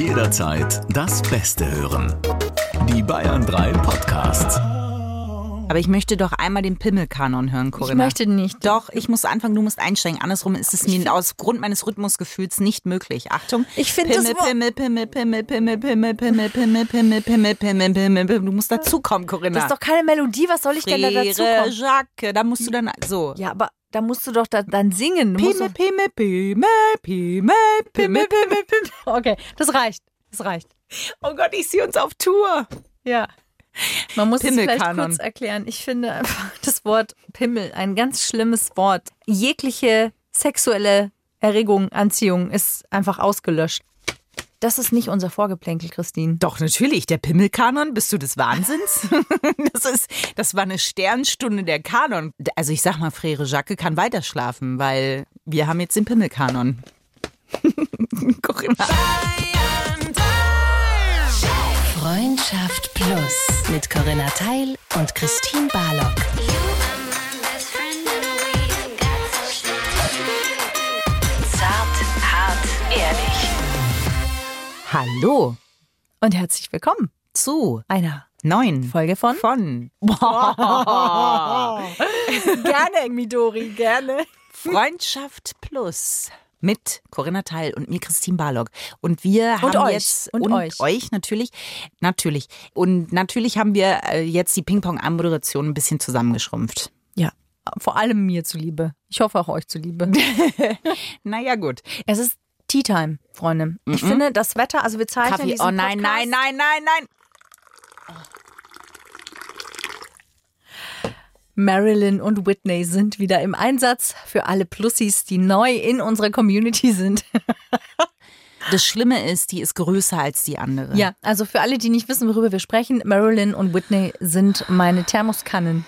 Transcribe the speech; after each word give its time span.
Jederzeit 0.00 0.80
das 0.88 1.20
Beste 1.20 1.70
hören. 1.70 2.14
Die 2.88 3.02
Bayern 3.02 3.44
3 3.44 3.72
Podcasts. 3.72 4.58
Aber 5.70 5.78
ich 5.78 5.86
möchte 5.86 6.16
doch 6.16 6.32
einmal 6.32 6.62
den 6.62 6.78
Pimmelkanon 6.78 7.52
hören, 7.52 7.70
Corinna. 7.70 7.92
Ich 7.92 7.96
möchte 7.96 8.26
nicht. 8.26 8.66
Doch, 8.66 8.88
ich 8.88 9.08
muss 9.08 9.24
anfangen, 9.24 9.54
du 9.54 9.62
musst 9.62 9.78
einsteigen. 9.78 10.20
Andersrum 10.20 10.56
ist 10.56 10.74
es 10.74 10.84
mir 10.88 11.14
aus 11.14 11.36
Grund 11.36 11.60
meines 11.60 11.86
Rhythmusgefühls 11.86 12.58
nicht 12.58 12.86
möglich. 12.86 13.30
Achtung. 13.30 13.64
Ich 13.76 13.92
finde 13.92 14.16
das 14.16 14.24
Pimmel, 14.24 14.72
Pimmel, 14.72 15.06
Pimmel, 15.06 15.44
Pimmel, 15.44 15.78
Pimmel, 15.78 16.14
Pimmel, 16.14 16.50
Pimmel, 16.50 16.86
Pimmel, 16.86 16.86
Pimmel, 17.22 17.54
Pimmel, 17.54 17.54
Pimmel, 17.54 18.26
Pimmel. 18.26 18.40
Du 18.40 18.50
musst 18.50 18.72
dazukommen, 18.72 19.28
Corinna. 19.28 19.60
Das 19.60 19.66
ist 19.66 19.70
doch 19.70 19.78
keine 19.78 20.02
Melodie, 20.02 20.48
was 20.48 20.62
soll 20.62 20.76
ich 20.76 20.82
denn 20.82 21.02
da 21.02 21.10
dazu 21.12 21.34
Frere 21.34 21.62
kommen? 21.62 21.72
Jacques, 21.72 22.32
da 22.34 22.42
musst 22.42 22.66
du 22.66 22.72
dann 22.72 22.90
so. 23.06 23.34
Ja, 23.36 23.52
aber 23.52 23.68
da 23.92 24.00
musst 24.00 24.26
du 24.26 24.32
doch 24.32 24.48
da, 24.48 24.64
dann 24.64 24.90
singen. 24.90 25.36
Pimmel, 25.36 25.70
Pimmel, 25.70 26.08
Pimmel, 26.16 26.66
Pimmel, 27.00 27.54
Pimmel, 27.92 28.26
Pimmel, 28.26 28.64
Pimmel. 28.64 28.90
Okay, 29.06 29.36
das 29.56 29.72
reicht. 29.72 30.02
Das 30.32 30.44
reicht. 30.44 30.66
Oh 31.22 31.32
Gott, 31.36 31.50
ich 31.52 31.68
sehe 31.68 31.86
uns 31.86 31.96
auf 31.96 32.12
Tour. 32.14 32.66
Ja. 33.04 33.28
Man 34.16 34.28
muss 34.28 34.42
es 34.42 34.54
vielleicht 34.54 34.94
kurz 34.94 35.18
erklären. 35.18 35.64
Ich 35.66 35.84
finde 35.84 36.12
einfach 36.12 36.50
das 36.64 36.84
Wort 36.84 37.14
Pimmel 37.32 37.72
ein 37.74 37.94
ganz 37.94 38.24
schlimmes 38.24 38.70
Wort. 38.76 39.08
Jegliche 39.26 40.12
sexuelle 40.32 41.12
Erregung, 41.40 41.90
Anziehung 41.90 42.50
ist 42.50 42.84
einfach 42.90 43.18
ausgelöscht. 43.18 43.82
Das 44.60 44.78
ist 44.78 44.92
nicht 44.92 45.08
unser 45.08 45.30
Vorgeplänkel, 45.30 45.88
Christine. 45.88 46.36
Doch, 46.36 46.60
natürlich, 46.60 47.06
der 47.06 47.16
Pimmelkanon, 47.16 47.94
bist 47.94 48.12
du 48.12 48.18
des 48.18 48.36
Wahnsinns? 48.36 49.08
das 49.72 49.86
ist, 49.86 50.10
das 50.36 50.54
war 50.54 50.64
eine 50.64 50.78
Sternstunde 50.78 51.64
der 51.64 51.80
Kanon. 51.80 52.34
Also 52.56 52.72
ich 52.74 52.82
sag 52.82 52.98
mal, 52.98 53.10
Frere 53.10 53.44
Jacques 53.44 53.78
kann 53.78 53.96
weiter 53.96 54.20
schlafen, 54.20 54.78
weil 54.78 55.24
wir 55.46 55.66
haben 55.66 55.80
jetzt 55.80 55.96
den 55.96 56.04
Pimmelkanon. 56.04 56.82
Corinna. 58.42 58.86
Freundschaft 62.10 62.90
Plus 62.94 63.36
mit 63.70 63.88
Corinna 63.88 64.26
Teil 64.30 64.76
und 64.96 65.14
Christine 65.14 65.68
Barlock. 65.68 66.16
Zart, 71.52 71.96
hart, 72.20 72.66
ehrlich. 72.90 73.48
Hallo 74.92 75.56
Und 76.20 76.34
herzlich 76.34 76.72
willkommen 76.72 77.12
zu 77.32 77.84
einer 77.86 78.26
neuen 78.42 78.82
Folge 78.82 79.14
von 79.14 79.36
von 79.36 79.92
Gerne, 80.00 81.84
Midori, 83.08 83.68
gerne. 83.68 84.26
Freundschaft 84.50 85.52
Plus 85.60 86.32
mit 86.60 87.02
Corinna 87.10 87.42
Teil 87.42 87.72
und 87.74 87.88
mir 87.88 88.00
Christine 88.00 88.36
Barlock. 88.36 88.70
Und 89.00 89.24
wir 89.24 89.52
Und 89.62 89.74
haben 89.74 89.86
euch. 89.86 89.92
jetzt 89.92 90.32
Und 90.32 90.50
euch. 90.52 91.10
natürlich, 91.10 91.50
natürlich. 92.00 92.46
Und 92.74 93.12
natürlich 93.12 93.58
haben 93.58 93.74
wir 93.74 94.00
äh, 94.10 94.22
jetzt 94.22 94.56
die 94.56 94.62
Ping-Pong-Anmoderation 94.62 95.66
ein 95.68 95.74
bisschen 95.74 96.00
zusammengeschrumpft. 96.00 96.92
Ja, 97.16 97.32
vor 97.78 97.96
allem 97.96 98.26
mir 98.26 98.44
zuliebe. 98.44 98.92
Ich 99.08 99.20
hoffe 99.20 99.38
auch 99.40 99.48
euch 99.48 99.66
zuliebe. 99.68 100.10
Naja, 101.22 101.56
gut. 101.56 101.80
Es 102.06 102.18
ist 102.18 102.36
Tea 102.68 102.82
Time, 102.82 103.18
Freunde. 103.32 103.76
Ich 103.86 104.00
finde 104.00 104.32
das 104.32 104.54
Wetter, 104.56 104.84
also 104.84 104.98
wir 104.98 105.06
zeichnen 105.08 105.36
Kaffee. 105.38 105.50
diesen 105.50 105.66
Oh 105.66 105.70
nein, 105.70 105.98
Podcast. 105.98 106.02
nein, 106.02 106.28
nein, 106.30 106.56
nein, 106.56 106.84
nein. 106.84 108.26
Marilyn 111.54 112.20
und 112.20 112.46
Whitney 112.46 112.84
sind 112.84 113.18
wieder 113.18 113.40
im 113.40 113.54
Einsatz 113.54 114.14
für 114.26 114.46
alle 114.46 114.64
Plussis, 114.64 115.24
die 115.24 115.38
neu 115.38 115.72
in 115.72 116.00
unserer 116.00 116.30
Community 116.30 116.92
sind. 116.92 117.24
Das 118.70 118.84
Schlimme 118.84 119.28
ist, 119.30 119.52
die 119.52 119.62
ist 119.62 119.74
größer 119.74 120.18
als 120.18 120.44
die 120.44 120.58
andere. 120.58 120.94
Ja, 120.94 121.14
also 121.22 121.44
für 121.44 121.60
alle, 121.60 121.78
die 121.78 121.88
nicht 121.88 122.08
wissen, 122.08 122.28
worüber 122.28 122.52
wir 122.52 122.58
sprechen, 122.58 123.02
Marilyn 123.04 123.54
und 123.54 123.72
Whitney 123.72 124.12
sind 124.20 124.66
meine 124.68 125.04
Thermoskannen, 125.04 125.86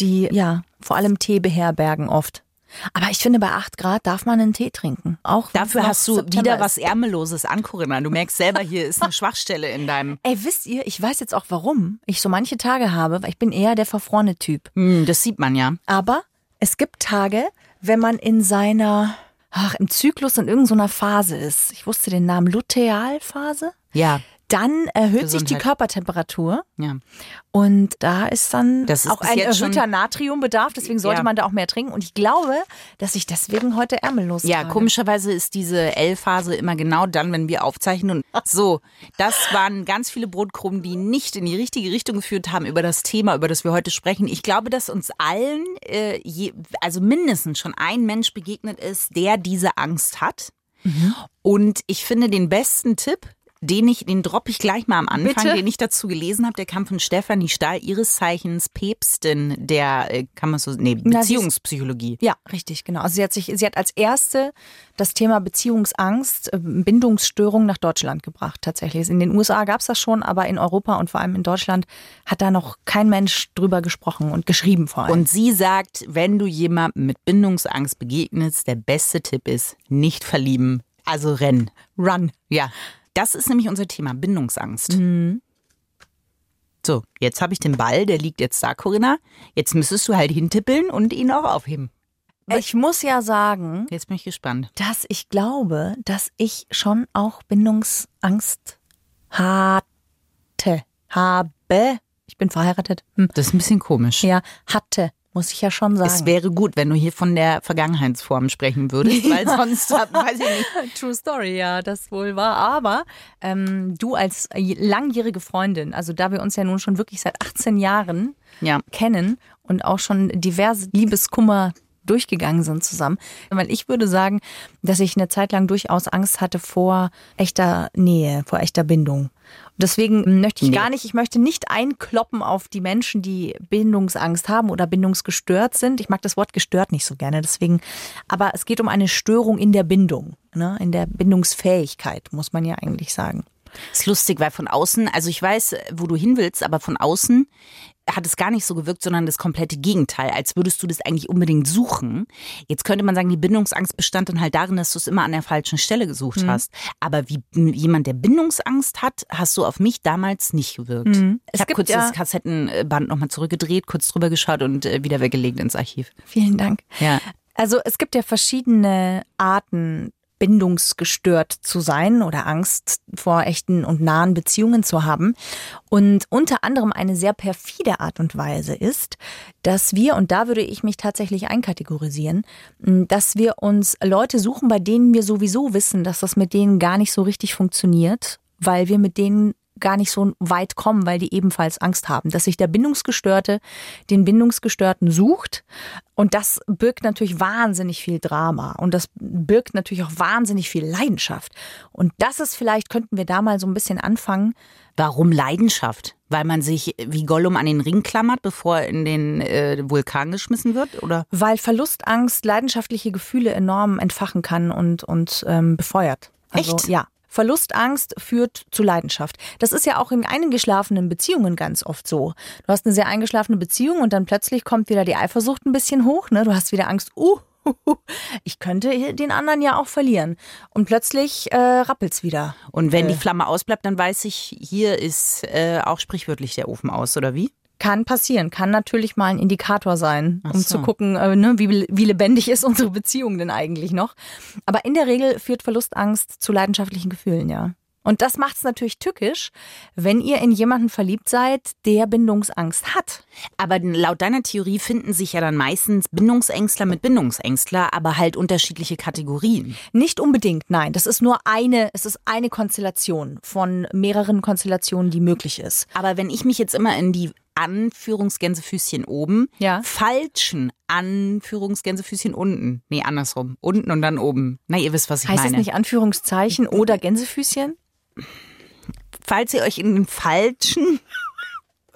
die 0.00 0.28
ja 0.32 0.62
vor 0.80 0.96
allem 0.96 1.18
Tee 1.18 1.38
beherbergen 1.38 2.08
oft. 2.08 2.42
Aber 2.92 3.10
ich 3.10 3.18
finde, 3.18 3.38
bei 3.38 3.50
8 3.50 3.76
Grad 3.78 4.06
darf 4.06 4.26
man 4.26 4.40
einen 4.40 4.52
Tee 4.52 4.70
trinken. 4.70 5.18
Auch 5.22 5.50
Dafür 5.52 5.86
hast 5.86 6.06
du 6.08 6.16
September 6.16 6.38
wieder 6.44 6.54
ist. 6.56 6.60
was 6.60 6.78
Ärmelloses 6.78 7.44
an, 7.44 7.62
Corinna. 7.62 8.00
Du 8.00 8.10
merkst 8.10 8.36
selber, 8.36 8.60
hier 8.60 8.86
ist 8.86 9.02
eine 9.02 9.12
Schwachstelle 9.16 9.70
in 9.70 9.86
deinem. 9.86 10.18
Ey, 10.22 10.36
wisst 10.44 10.66
ihr, 10.66 10.86
ich 10.86 11.00
weiß 11.00 11.20
jetzt 11.20 11.34
auch, 11.34 11.46
warum 11.48 12.00
ich 12.06 12.20
so 12.20 12.28
manche 12.28 12.56
Tage 12.56 12.92
habe, 12.92 13.22
weil 13.22 13.30
ich 13.30 13.38
bin 13.38 13.52
eher 13.52 13.74
der 13.74 13.86
verfrorene 13.86 14.36
Typ. 14.36 14.70
Hm, 14.74 15.06
das 15.06 15.22
sieht 15.22 15.38
man 15.38 15.54
ja. 15.56 15.72
Aber 15.86 16.22
es 16.60 16.76
gibt 16.76 17.00
Tage, 17.00 17.44
wenn 17.80 18.00
man 18.00 18.18
in 18.18 18.42
seiner, 18.42 19.14
ach, 19.50 19.74
im 19.74 19.88
Zyklus 19.90 20.38
in 20.38 20.48
irgendeiner 20.48 20.88
Phase 20.88 21.36
ist. 21.36 21.72
Ich 21.72 21.86
wusste 21.86 22.10
den 22.10 22.26
Namen, 22.26 22.46
Lutealphase. 22.48 23.72
Ja, 23.92 24.20
Dann 24.48 24.86
erhöht 24.94 25.28
sich 25.28 25.40
die 25.40 25.54
Gesundheit. 25.54 25.62
Körpertemperatur 25.62 26.64
ja. 26.76 26.94
und 27.50 27.94
da 27.98 28.26
ist 28.26 28.54
dann 28.54 28.84
ist 28.86 29.10
auch 29.10 29.20
ein 29.20 29.38
erhöhter 29.38 29.88
Natriumbedarf, 29.88 30.72
deswegen 30.72 31.00
sollte 31.00 31.18
Ja. 31.18 31.22
man 31.24 31.34
da 31.34 31.44
auch 31.44 31.50
mehr 31.50 31.66
trinken. 31.66 31.92
Und 31.92 32.04
ich 32.04 32.14
glaube, 32.14 32.54
dass 32.98 33.16
ich 33.16 33.26
deswegen 33.26 33.74
heute 33.76 34.02
ärmellos 34.02 34.44
Ja, 34.44 34.58
trage. 34.60 34.68
komischerweise 34.72 35.32
ist 35.32 35.54
diese 35.54 35.96
L-Phase 35.96 36.54
immer 36.54 36.76
genau 36.76 37.06
dann, 37.06 37.32
wenn 37.32 37.48
wir 37.48 37.64
aufzeichnen. 37.64 38.22
Und 38.22 38.24
so, 38.46 38.80
das 39.18 39.34
waren 39.52 39.84
ganz 39.84 40.10
viele 40.10 40.28
Brotkrumen, 40.28 40.80
die 40.82 40.94
nicht 40.94 41.34
in 41.34 41.44
die 41.44 41.56
richtige 41.56 41.90
Richtung 41.90 42.14
geführt 42.16 42.52
haben 42.52 42.66
über 42.66 42.82
das 42.82 43.02
Thema, 43.02 43.34
über 43.34 43.48
das 43.48 43.64
wir 43.64 43.72
heute 43.72 43.90
sprechen. 43.90 44.28
Ich 44.28 44.42
glaube, 44.42 44.70
dass 44.70 44.88
uns 44.88 45.10
allen, 45.18 45.64
äh, 45.84 46.20
je, 46.22 46.52
also 46.80 47.00
mindestens 47.00 47.58
schon 47.58 47.74
ein 47.76 48.02
Mensch 48.06 48.32
begegnet 48.32 48.78
ist, 48.78 49.16
der 49.16 49.38
diese 49.38 49.76
Angst 49.76 50.20
hat. 50.20 50.50
Und 51.42 51.80
ich 51.88 52.04
finde 52.04 52.28
den 52.30 52.48
besten 52.48 52.94
Tipp, 52.94 53.26
den 53.60 53.88
ich, 53.88 54.04
den 54.04 54.22
droppe 54.22 54.50
ich 54.50 54.58
gleich 54.58 54.86
mal 54.86 54.98
am 54.98 55.08
Anfang, 55.08 55.44
Bitte? 55.44 55.56
den 55.56 55.66
ich 55.66 55.78
dazu 55.78 56.08
gelesen 56.08 56.44
habe, 56.44 56.54
der 56.54 56.66
kam 56.66 56.86
von 56.86 57.00
Stefanie 57.00 57.48
Stahl, 57.48 57.82
ihres 57.82 58.16
Zeichens 58.16 58.68
Päpstin 58.68 59.54
der, 59.58 60.12
äh, 60.12 60.26
kann 60.34 60.50
man 60.50 60.58
so, 60.58 60.72
nee, 60.72 60.94
Beziehungspsychologie. 60.94 62.18
Ja, 62.20 62.34
richtig, 62.52 62.84
genau. 62.84 63.00
Also 63.00 63.16
sie 63.16 63.22
hat 63.22 63.32
sich, 63.32 63.50
sie 63.54 63.66
hat 63.66 63.76
als 63.76 63.90
erste 63.92 64.52
das 64.96 65.14
Thema 65.14 65.40
Beziehungsangst, 65.40 66.52
äh, 66.52 66.58
Bindungsstörung 66.60 67.64
nach 67.64 67.78
Deutschland 67.78 68.22
gebracht, 68.22 68.60
tatsächlich. 68.62 69.08
In 69.08 69.20
den 69.20 69.34
USA 69.34 69.64
gab 69.64 69.80
es 69.80 69.86
das 69.86 69.98
schon, 69.98 70.22
aber 70.22 70.46
in 70.46 70.58
Europa 70.58 70.96
und 70.96 71.10
vor 71.10 71.20
allem 71.20 71.34
in 71.34 71.42
Deutschland 71.42 71.86
hat 72.26 72.42
da 72.42 72.50
noch 72.50 72.76
kein 72.84 73.08
Mensch 73.08 73.48
drüber 73.54 73.80
gesprochen 73.80 74.32
und 74.32 74.44
geschrieben 74.44 74.86
vor 74.86 75.04
allem. 75.04 75.12
Und 75.12 75.28
sie 75.28 75.52
sagt, 75.52 76.04
wenn 76.08 76.38
du 76.38 76.46
jemandem 76.46 77.06
mit 77.06 77.24
Bindungsangst 77.24 77.98
begegnest, 77.98 78.66
der 78.66 78.74
beste 78.74 79.22
Tipp 79.22 79.48
ist, 79.48 79.76
nicht 79.88 80.24
verlieben, 80.24 80.82
also 81.06 81.32
rennen. 81.32 81.70
Run. 81.96 82.32
Ja, 82.48 82.70
das 83.16 83.34
ist 83.34 83.48
nämlich 83.48 83.68
unser 83.68 83.86
Thema, 83.86 84.14
Bindungsangst. 84.14 84.96
Mhm. 84.98 85.40
So, 86.86 87.02
jetzt 87.18 87.40
habe 87.40 87.52
ich 87.52 87.58
den 87.58 87.76
Ball, 87.76 88.06
der 88.06 88.18
liegt 88.18 88.40
jetzt 88.40 88.62
da, 88.62 88.74
Corinna. 88.74 89.16
Jetzt 89.54 89.74
müsstest 89.74 90.06
du 90.08 90.14
halt 90.14 90.30
hintippeln 90.30 90.88
und 90.90 91.12
ihn 91.12 91.32
auch 91.32 91.44
aufheben. 91.44 91.90
Ich 92.48 92.74
muss 92.74 93.02
ja 93.02 93.22
sagen, 93.22 93.88
Jetzt 93.90 94.06
bin 94.06 94.14
ich 94.14 94.22
gespannt. 94.22 94.70
dass 94.76 95.04
ich 95.08 95.28
glaube, 95.28 95.96
dass 96.04 96.30
ich 96.36 96.66
schon 96.70 97.06
auch 97.12 97.42
Bindungsangst 97.42 98.78
hatte. 99.30 99.82
Habe. 101.08 101.98
Ich 102.26 102.36
bin 102.36 102.50
verheiratet. 102.50 103.02
Hm. 103.16 103.28
Das 103.34 103.48
ist 103.48 103.54
ein 103.54 103.58
bisschen 103.58 103.80
komisch. 103.80 104.22
Ja, 104.22 104.42
hatte, 104.66 105.10
muss 105.36 105.52
ich 105.52 105.60
ja 105.60 105.70
schon 105.70 105.98
sagen. 105.98 106.08
Es 106.08 106.24
wäre 106.24 106.50
gut, 106.50 106.76
wenn 106.76 106.88
du 106.88 106.94
hier 106.96 107.12
von 107.12 107.34
der 107.36 107.60
Vergangenheitsform 107.60 108.48
sprechen 108.48 108.90
würdest, 108.90 109.22
weil 109.30 109.46
sonst, 109.46 109.90
weiß 109.90 110.32
ich 110.40 110.82
nicht. 110.82 110.94
True 110.98 111.14
Story, 111.14 111.58
ja, 111.58 111.82
das 111.82 112.10
wohl 112.10 112.36
war. 112.36 112.56
Aber 112.56 113.04
ähm, 113.42 113.94
du 113.98 114.14
als 114.14 114.48
langjährige 114.56 115.40
Freundin, 115.40 115.92
also 115.92 116.14
da 116.14 116.32
wir 116.32 116.40
uns 116.40 116.56
ja 116.56 116.64
nun 116.64 116.78
schon 116.78 116.96
wirklich 116.96 117.20
seit 117.20 117.40
18 117.44 117.76
Jahren 117.76 118.34
Ja. 118.62 118.80
kennen 118.92 119.36
und 119.62 119.84
auch 119.84 119.98
schon 119.98 120.28
diverse 120.30 120.88
Liebeskummer 120.94 121.74
durchgegangen 122.06 122.62
sind 122.62 122.82
zusammen. 122.82 123.18
Weil 123.50 123.70
ich 123.70 123.88
würde 123.90 124.08
sagen, 124.08 124.40
dass 124.82 125.00
ich 125.00 125.16
eine 125.18 125.28
Zeit 125.28 125.52
lang 125.52 125.66
durchaus 125.66 126.08
Angst 126.08 126.40
hatte 126.40 126.58
vor 126.58 127.10
echter 127.36 127.90
Nähe, 127.94 128.42
vor 128.46 128.60
echter 128.60 128.84
Bindung. 128.84 129.28
Und 129.70 129.82
deswegen 129.82 130.40
möchte 130.40 130.64
ich 130.64 130.70
Nee. 130.70 130.76
gar 130.76 130.90
nicht, 130.90 131.04
ich 131.04 131.14
möchte 131.14 131.38
nicht 131.38 131.70
einkloppen 131.70 132.42
auf 132.42 132.68
die 132.68 132.80
Menschen, 132.80 133.22
die 133.22 133.54
Bindungsangst 133.68 134.48
haben 134.48 134.70
oder 134.70 134.86
bindungsgestört 134.86 135.76
sind. 135.76 136.00
Ich 136.00 136.08
mag 136.08 136.22
das 136.22 136.36
Wort 136.36 136.52
gestört 136.52 136.92
nicht 136.92 137.04
so 137.04 137.16
gerne, 137.16 137.40
deswegen, 137.42 137.80
aber 138.28 138.52
es 138.54 138.64
geht 138.64 138.80
um 138.80 138.88
eine 138.88 139.08
Störung 139.08 139.58
in 139.58 139.72
der 139.72 139.82
Bindung, 139.84 140.36
ne? 140.54 140.76
in 140.80 140.92
der 140.92 141.06
Bindungsfähigkeit, 141.06 142.28
muss 142.32 142.52
man 142.52 142.64
ja 142.64 142.76
eigentlich 142.76 143.12
sagen. 143.12 143.44
Ist 143.92 144.06
lustig, 144.06 144.40
weil 144.40 144.50
von 144.50 144.68
außen, 144.68 145.08
also 145.08 145.28
ich 145.28 145.40
weiß, 145.40 145.76
wo 145.92 146.06
du 146.06 146.16
hin 146.16 146.36
willst, 146.36 146.62
aber 146.62 146.80
von 146.80 146.96
außen 146.96 147.46
hat 148.08 148.24
es 148.26 148.36
gar 148.36 148.50
nicht 148.50 148.64
so 148.64 148.74
gewirkt, 148.74 149.02
sondern 149.02 149.26
das 149.26 149.36
komplette 149.38 149.76
Gegenteil, 149.76 150.30
als 150.30 150.54
würdest 150.56 150.82
du 150.82 150.86
das 150.86 151.00
eigentlich 151.00 151.28
unbedingt 151.28 151.66
suchen. 151.66 152.26
Jetzt 152.68 152.84
könnte 152.84 153.04
man 153.04 153.14
sagen, 153.14 153.28
die 153.28 153.36
Bindungsangst 153.36 153.96
bestand 153.96 154.28
dann 154.28 154.40
halt 154.40 154.54
darin, 154.54 154.76
dass 154.76 154.92
du 154.92 154.98
es 154.98 155.06
immer 155.06 155.22
an 155.22 155.32
der 155.32 155.42
falschen 155.42 155.76
Stelle 155.78 156.06
gesucht 156.06 156.42
Mhm. 156.42 156.50
hast. 156.50 156.72
Aber 157.00 157.28
wie 157.28 157.42
jemand, 157.54 158.06
der 158.06 158.12
Bindungsangst 158.12 159.02
hat, 159.02 159.22
hast 159.28 159.56
du 159.56 159.64
auf 159.64 159.80
mich 159.80 160.02
damals 160.02 160.52
nicht 160.52 160.76
gewirkt. 160.76 161.08
Ich 161.10 161.18
Mhm. 161.20 161.40
Es 161.52 161.60
habe 161.60 161.74
kurz 161.74 161.88
ja- 161.88 161.98
das 161.98 162.12
Kassettenband 162.12 163.08
nochmal 163.08 163.28
zurückgedreht, 163.28 163.86
kurz 163.86 164.08
drüber 164.08 164.30
geschaut 164.30 164.62
und 164.62 164.86
äh, 164.86 165.02
wieder 165.02 165.20
weggelegt 165.20 165.58
ins 165.60 165.74
Archiv. 165.76 166.12
Vielen 166.24 166.56
Dank. 166.56 166.82
Ja. 167.00 167.20
Also 167.54 167.78
es 167.84 167.98
gibt 167.98 168.14
ja 168.14 168.22
verschiedene 168.22 169.22
Arten 169.38 170.12
bindungsgestört 170.38 171.52
zu 171.52 171.80
sein 171.80 172.22
oder 172.22 172.46
Angst 172.46 173.00
vor 173.14 173.42
echten 173.44 173.84
und 173.84 174.00
nahen 174.00 174.34
Beziehungen 174.34 174.82
zu 174.82 175.04
haben. 175.04 175.34
Und 175.88 176.24
unter 176.28 176.62
anderem 176.62 176.92
eine 176.92 177.16
sehr 177.16 177.32
perfide 177.32 178.00
Art 178.00 178.20
und 178.20 178.36
Weise 178.36 178.74
ist, 178.74 179.16
dass 179.62 179.94
wir, 179.94 180.16
und 180.16 180.30
da 180.30 180.46
würde 180.46 180.60
ich 180.60 180.82
mich 180.82 180.96
tatsächlich 180.96 181.48
einkategorisieren, 181.48 182.42
dass 182.78 183.36
wir 183.36 183.54
uns 183.60 183.96
Leute 184.02 184.38
suchen, 184.38 184.68
bei 184.68 184.78
denen 184.78 185.14
wir 185.14 185.22
sowieso 185.22 185.74
wissen, 185.74 186.04
dass 186.04 186.20
das 186.20 186.36
mit 186.36 186.52
denen 186.52 186.78
gar 186.78 186.98
nicht 186.98 187.12
so 187.12 187.22
richtig 187.22 187.54
funktioniert, 187.54 188.38
weil 188.58 188.88
wir 188.88 188.98
mit 188.98 189.16
denen 189.16 189.54
gar 189.80 189.96
nicht 189.96 190.10
so 190.10 190.32
weit 190.38 190.76
kommen, 190.76 191.06
weil 191.06 191.18
die 191.18 191.34
ebenfalls 191.34 191.78
Angst 191.78 192.08
haben, 192.08 192.30
dass 192.30 192.44
sich 192.44 192.56
der 192.56 192.66
Bindungsgestörte 192.66 193.60
den 194.10 194.24
Bindungsgestörten 194.24 195.10
sucht. 195.10 195.64
Und 196.14 196.34
das 196.34 196.60
birgt 196.66 197.04
natürlich 197.04 197.40
wahnsinnig 197.40 198.02
viel 198.02 198.20
Drama 198.20 198.72
und 198.72 198.94
das 198.94 199.08
birgt 199.16 199.74
natürlich 199.74 200.04
auch 200.04 200.12
wahnsinnig 200.16 200.70
viel 200.70 200.84
Leidenschaft. 200.84 201.52
Und 201.92 202.12
das 202.18 202.40
ist 202.40 202.54
vielleicht, 202.54 202.88
könnten 202.88 203.16
wir 203.16 203.26
da 203.26 203.42
mal 203.42 203.60
so 203.60 203.66
ein 203.66 203.74
bisschen 203.74 203.98
anfangen. 204.00 204.54
Warum 204.96 205.30
Leidenschaft? 205.30 206.16
Weil 206.30 206.44
man 206.44 206.62
sich 206.62 206.94
wie 206.98 207.24
Gollum 207.24 207.56
an 207.56 207.66
den 207.66 207.82
Ring 207.82 208.02
klammert, 208.02 208.40
bevor 208.40 208.78
er 208.78 208.88
in 208.88 209.04
den 209.04 209.42
äh, 209.42 209.82
Vulkan 209.84 210.32
geschmissen 210.32 210.74
wird, 210.74 211.02
oder? 211.02 211.26
Weil 211.30 211.58
Verlustangst 211.58 212.44
leidenschaftliche 212.46 213.12
Gefühle 213.12 213.52
enorm 213.52 213.98
entfachen 213.98 214.40
kann 214.40 214.70
und, 214.70 215.04
und 215.04 215.44
ähm, 215.46 215.76
befeuert. 215.76 216.30
Also, 216.50 216.76
Echt? 216.76 216.88
Ja. 216.88 217.08
Verlustangst 217.36 218.14
führt 218.16 218.62
zu 218.70 218.82
Leidenschaft. 218.82 219.36
Das 219.58 219.72
ist 219.72 219.84
ja 219.84 219.98
auch 219.98 220.10
in 220.10 220.24
eingeschlafenen 220.24 221.10
Beziehungen 221.10 221.54
ganz 221.54 221.84
oft 221.84 222.08
so. 222.08 222.32
Du 222.66 222.72
hast 222.72 222.86
eine 222.86 222.94
sehr 222.94 223.06
eingeschlafene 223.06 223.58
Beziehung 223.58 224.00
und 224.00 224.14
dann 224.14 224.24
plötzlich 224.24 224.64
kommt 224.64 224.88
wieder 224.88 225.04
die 225.04 225.16
Eifersucht 225.16 225.66
ein 225.66 225.72
bisschen 225.72 226.06
hoch. 226.06 226.30
Ne? 226.30 226.44
Du 226.44 226.54
hast 226.54 226.72
wieder 226.72 226.88
Angst, 226.88 227.10
uh, 227.14 227.38
ich 228.44 228.58
könnte 228.58 229.12
den 229.12 229.30
anderen 229.30 229.60
ja 229.60 229.78
auch 229.78 229.86
verlieren. 229.86 230.38
Und 230.70 230.86
plötzlich 230.86 231.52
äh, 231.52 231.58
rappelt's 231.58 232.22
wieder. 232.22 232.56
Und 232.72 232.90
wenn 232.92 233.04
Äh. 233.04 233.08
die 233.08 233.18
Flamme 233.18 233.46
ausbleibt, 233.46 233.84
dann 233.84 233.98
weiß 233.98 234.24
ich, 234.24 234.56
hier 234.58 234.98
ist 234.98 235.44
äh, 235.44 235.82
auch 235.84 236.00
sprichwörtlich 236.00 236.54
der 236.54 236.70
Ofen 236.70 236.88
aus, 236.88 237.18
oder 237.18 237.34
wie? 237.34 237.50
Kann 237.78 238.04
passieren, 238.04 238.50
kann 238.50 238.70
natürlich 238.70 239.16
mal 239.16 239.26
ein 239.26 239.38
Indikator 239.38 239.96
sein, 239.96 240.42
um 240.44 240.60
so. 240.60 240.76
zu 240.76 240.82
gucken, 240.82 241.16
äh, 241.16 241.36
ne, 241.36 241.54
wie, 241.58 241.86
wie 241.90 242.04
lebendig 242.04 242.48
ist 242.48 242.64
unsere 242.64 242.90
Beziehung 242.90 243.38
denn 243.38 243.50
eigentlich 243.50 243.92
noch. 243.92 244.14
Aber 244.64 244.84
in 244.84 244.94
der 244.94 245.06
Regel 245.06 245.38
führt 245.38 245.62
Verlustangst 245.62 246.42
zu 246.42 246.52
leidenschaftlichen 246.52 247.10
Gefühlen, 247.10 247.48
ja. 247.48 247.72
Und 248.06 248.22
das 248.22 248.38
macht's 248.38 248.62
natürlich 248.62 249.00
tückisch, 249.00 249.50
wenn 249.96 250.20
ihr 250.20 250.38
in 250.38 250.52
jemanden 250.52 250.88
verliebt 250.88 251.28
seid, 251.28 251.72
der 251.86 252.06
Bindungsangst 252.06 252.94
hat. 252.94 253.24
Aber 253.56 253.80
laut 253.80 254.22
deiner 254.22 254.44
Theorie 254.44 254.78
finden 254.78 255.12
sich 255.12 255.32
ja 255.32 255.40
dann 255.40 255.56
meistens 255.56 256.06
Bindungsängstler 256.12 256.86
mit 256.86 257.02
Bindungsängstler, 257.02 257.92
aber 257.92 258.16
halt 258.16 258.36
unterschiedliche 258.36 258.96
Kategorien. 258.96 259.76
Nicht 259.92 260.20
unbedingt, 260.20 260.62
nein. 260.68 260.92
Das 260.92 261.08
ist 261.08 261.20
nur 261.20 261.40
eine, 261.44 261.90
es 261.94 262.06
ist 262.06 262.20
eine 262.26 262.48
Konstellation 262.48 263.40
von 263.42 263.88
mehreren 263.92 264.40
Konstellationen, 264.40 265.10
die 265.10 265.20
möglich 265.20 265.58
ist. 265.58 265.88
Aber 265.92 266.16
wenn 266.16 266.30
ich 266.30 266.44
mich 266.44 266.58
jetzt 266.58 266.76
immer 266.76 266.96
in 266.96 267.12
die 267.12 267.32
Anführungsgänsefüßchen 267.56 269.04
oben, 269.04 269.48
Ja. 269.58 269.80
falschen 269.82 270.70
Anführungsgänsefüßchen 270.86 272.34
unten. 272.34 272.82
Nee, 272.88 273.02
andersrum. 273.02 273.56
Unten 273.60 273.90
und 273.90 274.02
dann 274.02 274.18
oben. 274.18 274.58
Na, 274.68 274.78
ihr 274.78 274.92
wisst, 274.92 275.10
was 275.10 275.24
ich 275.24 275.28
Heißt 275.30 275.38
meine. 275.44 275.56
es 275.56 275.58
nicht 275.66 275.74
Anführungszeichen 275.74 276.66
oder 276.68 276.98
Gänsefüßchen? 276.98 277.76
Falls 279.24 279.52
ihr 279.54 279.62
euch 279.62 279.78
in 279.78 279.94
den 279.94 280.06
falschen, 280.06 281.00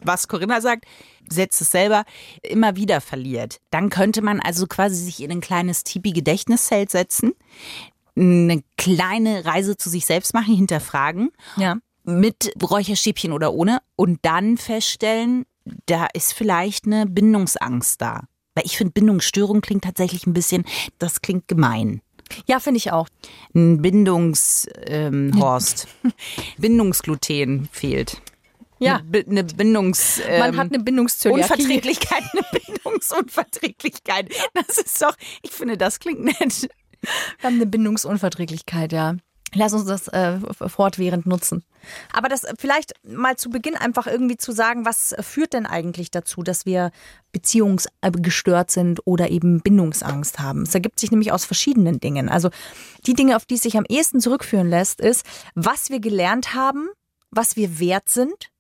was 0.03 0.27
Corinna 0.29 0.61
sagt, 0.61 0.85
setzt 1.29 1.61
es 1.61 1.71
selber, 1.71 2.05
immer 2.43 2.75
wieder 2.75 3.01
verliert, 3.01 3.61
dann 3.71 3.89
könnte 3.91 4.23
man 4.23 4.41
also 4.41 4.67
quasi 4.67 4.97
sich 4.97 5.23
in 5.23 5.31
ein 5.31 5.41
kleines 5.41 5.85
Tipi-Gedächtniszelt 5.85 6.91
setzen, 6.91 7.33
eine 8.17 8.63
kleine 8.77 9.45
Reise 9.45 9.77
zu 9.77 9.89
sich 9.89 10.07
selbst 10.07 10.35
machen, 10.35 10.55
hinterfragen 10.55 11.31
Ja. 11.57 11.77
mit 12.03 12.53
Räucherstäbchen 12.61 13.33
oder 13.33 13.53
ohne 13.53 13.79
und 13.95 14.19
dann 14.23 14.57
feststellen, 14.57 15.47
da 15.87 16.07
ist 16.13 16.33
vielleicht 16.33 16.87
eine 16.87 17.07
Bindungsangst 17.07 18.01
da. 18.01 18.25
Weil 18.55 18.65
ich 18.67 18.77
finde, 18.77 18.93
Bindungsstörung 18.93 19.61
klingt 19.61 19.85
tatsächlich 19.85 20.27
ein 20.27 20.33
bisschen, 20.33 20.65
das 20.99 21.21
klingt 21.23 21.47
gemein. 21.49 22.01
Ja, 22.47 22.61
finde 22.61 22.79
ich 22.79 22.93
auch. 22.93 23.09
Ein 23.55 23.81
Bindungshorst. 23.83 24.69
Ähm, 24.87 25.33
Horst. 25.39 25.89
Bindungsgluten 26.59 27.69
fehlt. 27.73 28.21
Ja. 28.79 28.97
Eine, 28.97 29.05
Bi- 29.05 29.27
eine 29.29 29.45
Bindungs... 29.45 30.21
Ähm, 30.27 30.41
Man 30.41 30.57
hat 30.57 30.73
eine 30.73 30.83
Bindungszöliakie. 30.83 31.43
Unverträglichkeit, 31.53 32.23
eine 32.33 32.43
Bindungsunverträglichkeit. 32.53 34.33
Das 34.55 34.79
ist 34.79 35.01
doch, 35.03 35.15
ich 35.43 35.51
finde, 35.51 35.77
das 35.77 35.99
klingt 36.01 36.21
nett. 36.25 36.69
Wir 37.03 37.11
haben 37.47 37.57
eine 37.57 37.67
Bindungsunverträglichkeit, 37.67 38.93
ja. 38.93 39.17
Lass 39.55 39.73
uns 39.73 39.87
das 39.87 40.09
äh, 40.09 40.39
fortwährend 40.69 41.27
nutzen. 41.27 41.65
Aber 42.13 42.29
das 42.29 42.45
äh, 42.45 42.55
vielleicht 42.59 42.93
mal 43.05 43.37
zu 43.37 43.51
Beginn 43.51 43.77
einfach 43.77 44.07
irgendwie 44.07 44.37
zu 44.37 44.53
sagen, 44.53 44.85
was 44.85 45.15
führt 45.21 45.53
denn 45.55 45.67
eigentlich 45.67 46.11
dazu, 46.11 46.43
dass 46.43 46.67
wir 46.67 46.93
beziehungsgestört 47.33 48.71
sind 48.71 49.01
oder 49.07 49.31
eben 49.31 49.61
Bindungsangst 49.61 50.39
haben? 50.39 50.63
Es 50.63 50.75
ergibt 50.75 51.01
sich 51.01 51.11
nämlich 51.11 51.33
aus 51.33 51.45
verschiedenen 51.45 52.01
Dingen. 52.01 52.29
Also 52.29 52.51
die 53.07 53.15
Dinge, 53.15 53.37
auf 53.37 53.45
die 53.45 53.55
es 53.55 53.63
sich 53.63 53.77
am 53.77 53.87
ehesten 53.89 54.21
zurückführen 54.21 54.69
lässt, 54.69 55.01
ist, 55.01 55.25
was 55.55 55.91
wir 55.91 56.01
gelernt 56.01 56.55
haben, 56.55 56.89
was 57.31 57.57
wir 57.57 57.81
wert 57.81 58.09
sind. 58.09 58.51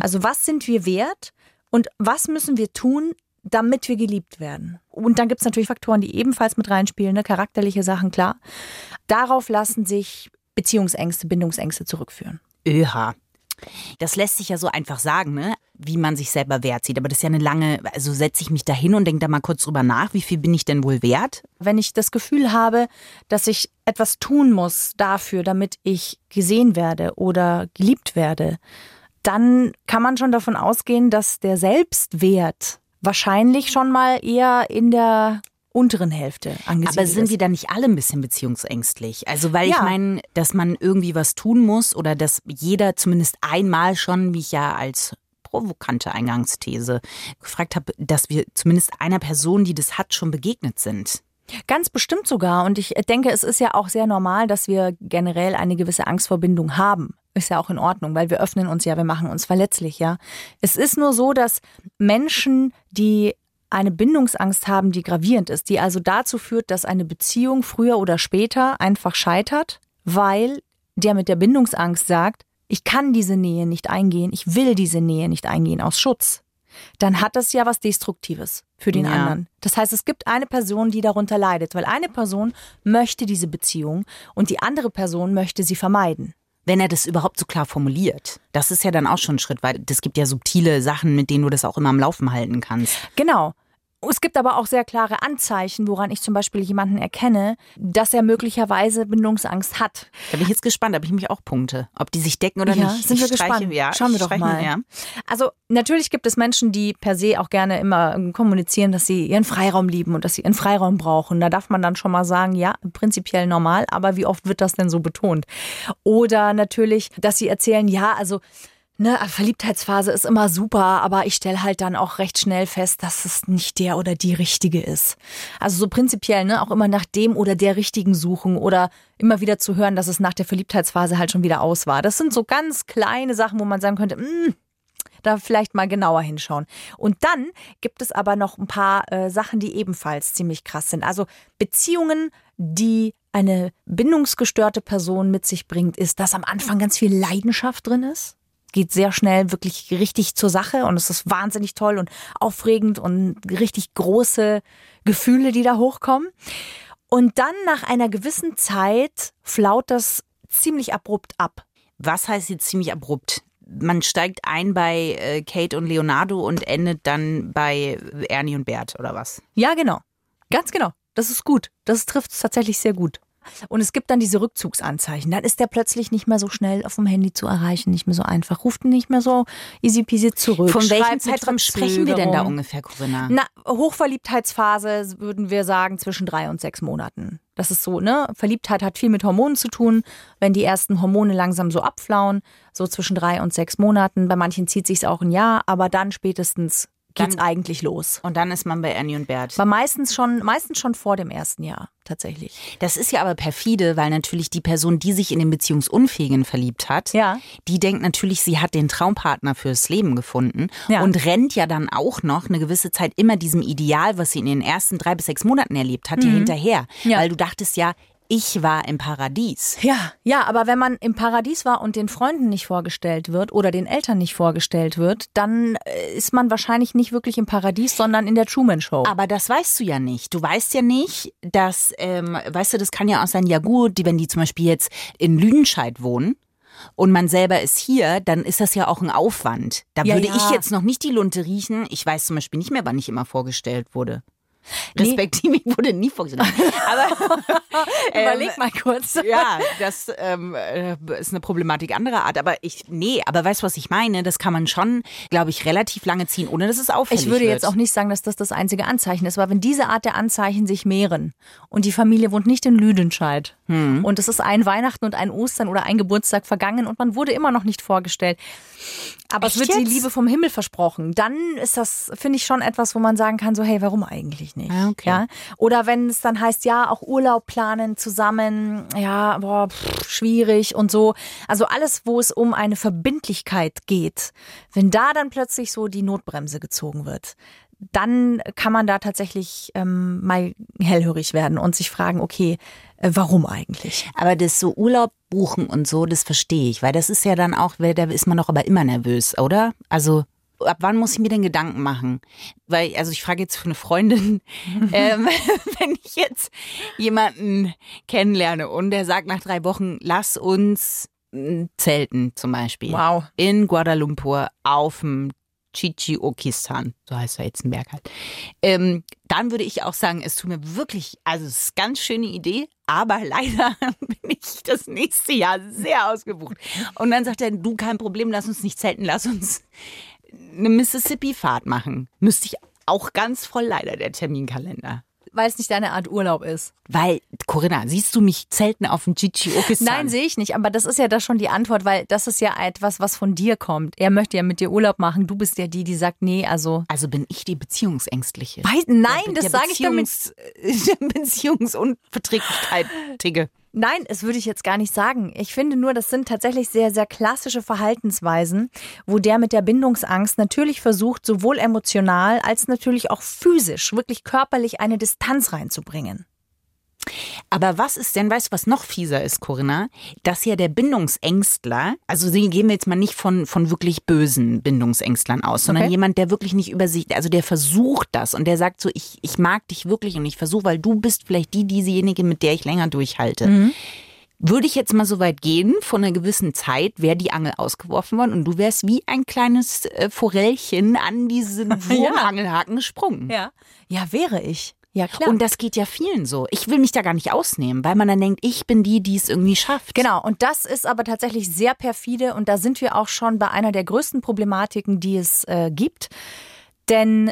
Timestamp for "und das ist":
400.22-400.86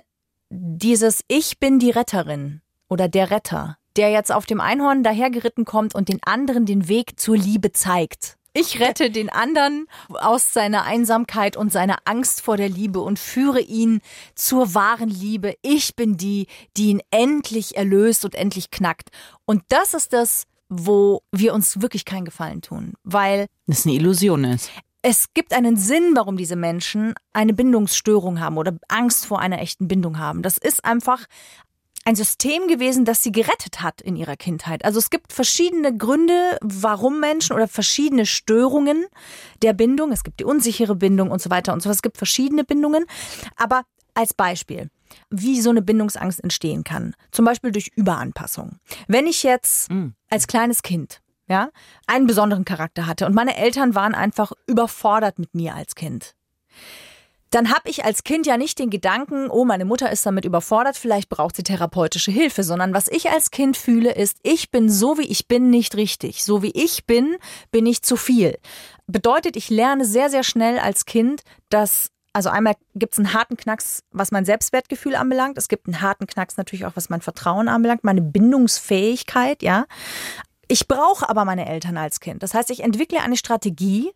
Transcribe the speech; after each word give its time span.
dieses 0.51 1.25
Ich 1.29 1.59
bin 1.59 1.79
die 1.79 1.91
Retterin 1.91 2.61
oder 2.89 3.09
der 3.09 3.31
Retter, 3.31 3.79
der 3.97 4.11
jetzt 4.11 4.31
auf 4.31 4.47
dem 4.47 4.61
Einhorn 4.61 5.03
dahergeritten 5.03 5.65
kommt 5.65 5.95
und 5.95 6.09
den 6.09 6.23
anderen 6.25 6.67
den 6.67 6.89
Weg 6.89 7.19
zur 7.19 7.37
Liebe 7.37 7.73
zeigt 7.73 8.36
Ich 8.59 8.81
rette 8.81 9.11
den 9.11 9.29
anderen 9.29 9.87
aus 10.09 10.55
seiner 10.55 10.85
Einsamkeit 10.85 11.59
und 11.59 11.71
seiner 11.71 11.99
Angst 12.07 12.41
vor 12.41 12.57
der 12.57 12.71
Liebe 12.71 13.01
und 13.01 13.19
führe 13.19 13.61
ihn 13.61 14.01
zur 14.35 14.73
wahren 14.73 15.11
Liebe. 15.11 15.57
Ich 15.61 15.95
bin 15.95 16.17
die, 16.17 16.47
die 16.75 16.87
ihn 16.87 17.03
endlich 17.11 17.77
erlöst 17.77 18.25
und 18.25 18.35
endlich 18.35 18.71
knackt. 18.71 19.11
Und 19.45 19.63
das 19.69 19.93
ist 19.93 20.15
das, 20.15 20.45
wo 20.71 21.21
wir 21.33 21.53
uns 21.53 21.83
wirklich 21.83 22.07
keinen 22.07 22.25
Gefallen 22.25 22.63
tun, 22.63 22.95
weil 23.05 23.47
Das 23.67 23.85
eine 23.85 23.95
Illusion 23.95 24.45
ist. 24.45 24.71
es 25.03 25.35
gibt 25.35 25.53
einen 25.53 25.77
Sinn, 25.77 26.13
warum 26.15 26.39
diese 26.39 26.57
Menschen 26.57 27.13
eine 27.35 27.53
Bindungsstörung 27.53 28.41
haben 28.41 28.57
oder 28.57 28.75
Angst 28.89 29.27
vor 29.27 29.39
einer 29.39 29.61
echten 29.61 29.87
Bindung 29.87 30.19
haben. 30.19 30.41
Das 30.41 30.57
ist 30.57 30.83
einfach 30.83 31.27
ein 32.07 32.15
System 32.15 32.69
gewesen, 32.69 33.05
das 33.05 33.23
sie 33.25 33.33
gerettet 33.33 33.83
hat 33.83 34.01
in 34.01 34.15
ihrer 34.15 34.37
Kindheit. 34.37 34.85
Also 34.85 35.01
es 35.01 35.11
gibt 35.11 35.33
verschiedene 35.33 35.95
Gründe, 35.95 36.57
warum 36.63 37.19
Menschen 37.19 37.55
oder 37.55 37.67
verschiedene 37.67 38.27
Störungen 38.27 39.07
der 39.63 39.73
Bindung. 39.73 40.13
Es 40.13 40.23
gibt 40.23 40.39
die 40.39 40.45
unsichere 40.45 40.95
Bindung 40.95 41.33
und 41.33 41.43
so 41.43 41.51
weiter 41.51 41.73
und 41.73 41.83
so 41.83 41.89
fort. 41.89 41.97
Es 41.97 42.03
gibt 42.03 42.17
verschiedene 42.17 42.63
Bindungen. 42.63 43.07
Aber 43.57 43.83
als 44.15 44.35
Beispiel, 44.35 44.89
wie 45.31 45.61
so 45.61 45.71
eine 45.71 45.83
Bindungsangst 45.83 46.43
entstehen 46.43 46.85
kann. 46.85 47.15
Zum 47.33 47.45
Beispiel 47.45 47.73
durch 47.73 47.91
Überanpassung. 47.97 48.79
Wenn 49.09 49.27
ich 49.27 49.43
jetzt 49.43 49.91
als 50.31 50.47
kleines 50.47 50.83
Kind 50.83 51.21
ja, 51.49 51.71
einen 52.07 52.29
besonderen 52.29 52.65
Charakter 52.65 53.07
hatte 53.07 53.27
und 53.27 53.35
meine 53.35 53.57
Eltern 53.57 53.97
waren 53.97 54.15
einfach 54.15 54.53
überfordert 54.67 55.41
mit 55.41 55.55
mir 55.55 55.75
als 55.75 55.97
Kind 55.97 56.37
dann 57.50 57.71
habe 57.71 57.88
ich 57.88 58.05
als 58.05 58.25
Kind 58.25 58.47
ja 58.47 58.57
nicht 58.57 58.79
den 58.79 58.91
Gedanken, 58.91 59.49
oh, 59.50 59.65
meine 59.65 59.85
Mutter 59.85 60.11
ist 60.11 60.26
damit 60.26 60.45
überfordert, 60.45 60.97
vielleicht 60.97 61.29
braucht 61.29 61.57
sie 61.57 61.62
therapeutische 61.62 62.31
Hilfe, 62.31 62.65
sondern 62.65 62.93
was 62.93 63.09
ich 63.09 63.31
als 63.31 63.50
Kind 63.50 63.76
fühle, 63.76 64.12
ist, 64.12 64.38
ich 64.43 64.71
bin 64.71 64.91
so, 64.91 65.19
wie 65.19 65.26
ich 65.26 65.47
bin, 65.47 65.71
nicht 65.71 65.97
richtig. 65.97 66.45
So 66.45 66.62
wie 66.62 66.73
ich 66.73 67.07
bin, 67.07 67.37
bin 67.71 67.87
ich 67.87 68.03
zu 68.03 68.17
viel. 68.17 68.59
Bedeutet, 69.07 69.57
ich 69.57 69.71
lerne 69.71 70.05
sehr, 70.05 70.31
sehr 70.31 70.43
schnell 70.43 70.79
als 70.79 71.07
Kind, 71.07 71.43
dass 71.69 72.11
also 72.33 72.50
einmal 72.50 72.75
gibt 72.95 73.15
es 73.15 73.19
einen 73.19 73.33
harten 73.33 73.57
Knacks, 73.57 74.03
was 74.11 74.31
mein 74.31 74.45
Selbstwertgefühl 74.45 75.17
anbelangt. 75.17 75.57
Es 75.57 75.69
gibt 75.69 75.87
einen 75.87 76.03
harten 76.03 76.26
Knacks 76.26 76.59
natürlich 76.59 76.85
auch, 76.85 76.95
was 76.95 77.09
mein 77.09 77.23
Vertrauen 77.23 77.67
anbelangt, 77.67 78.05
meine 78.05 78.21
Bindungsfähigkeit, 78.21 79.62
ja. 79.62 79.87
Ich 80.69 80.87
brauche 80.87 81.31
aber 81.31 81.47
meine 81.47 81.67
Eltern 81.67 81.97
als 81.97 82.21
Kind. 82.21 82.43
Das 82.43 82.53
heißt, 82.53 82.71
ich 82.71 82.81
entwickle 82.81 83.23
eine 83.23 83.38
Strategie, 83.38 84.12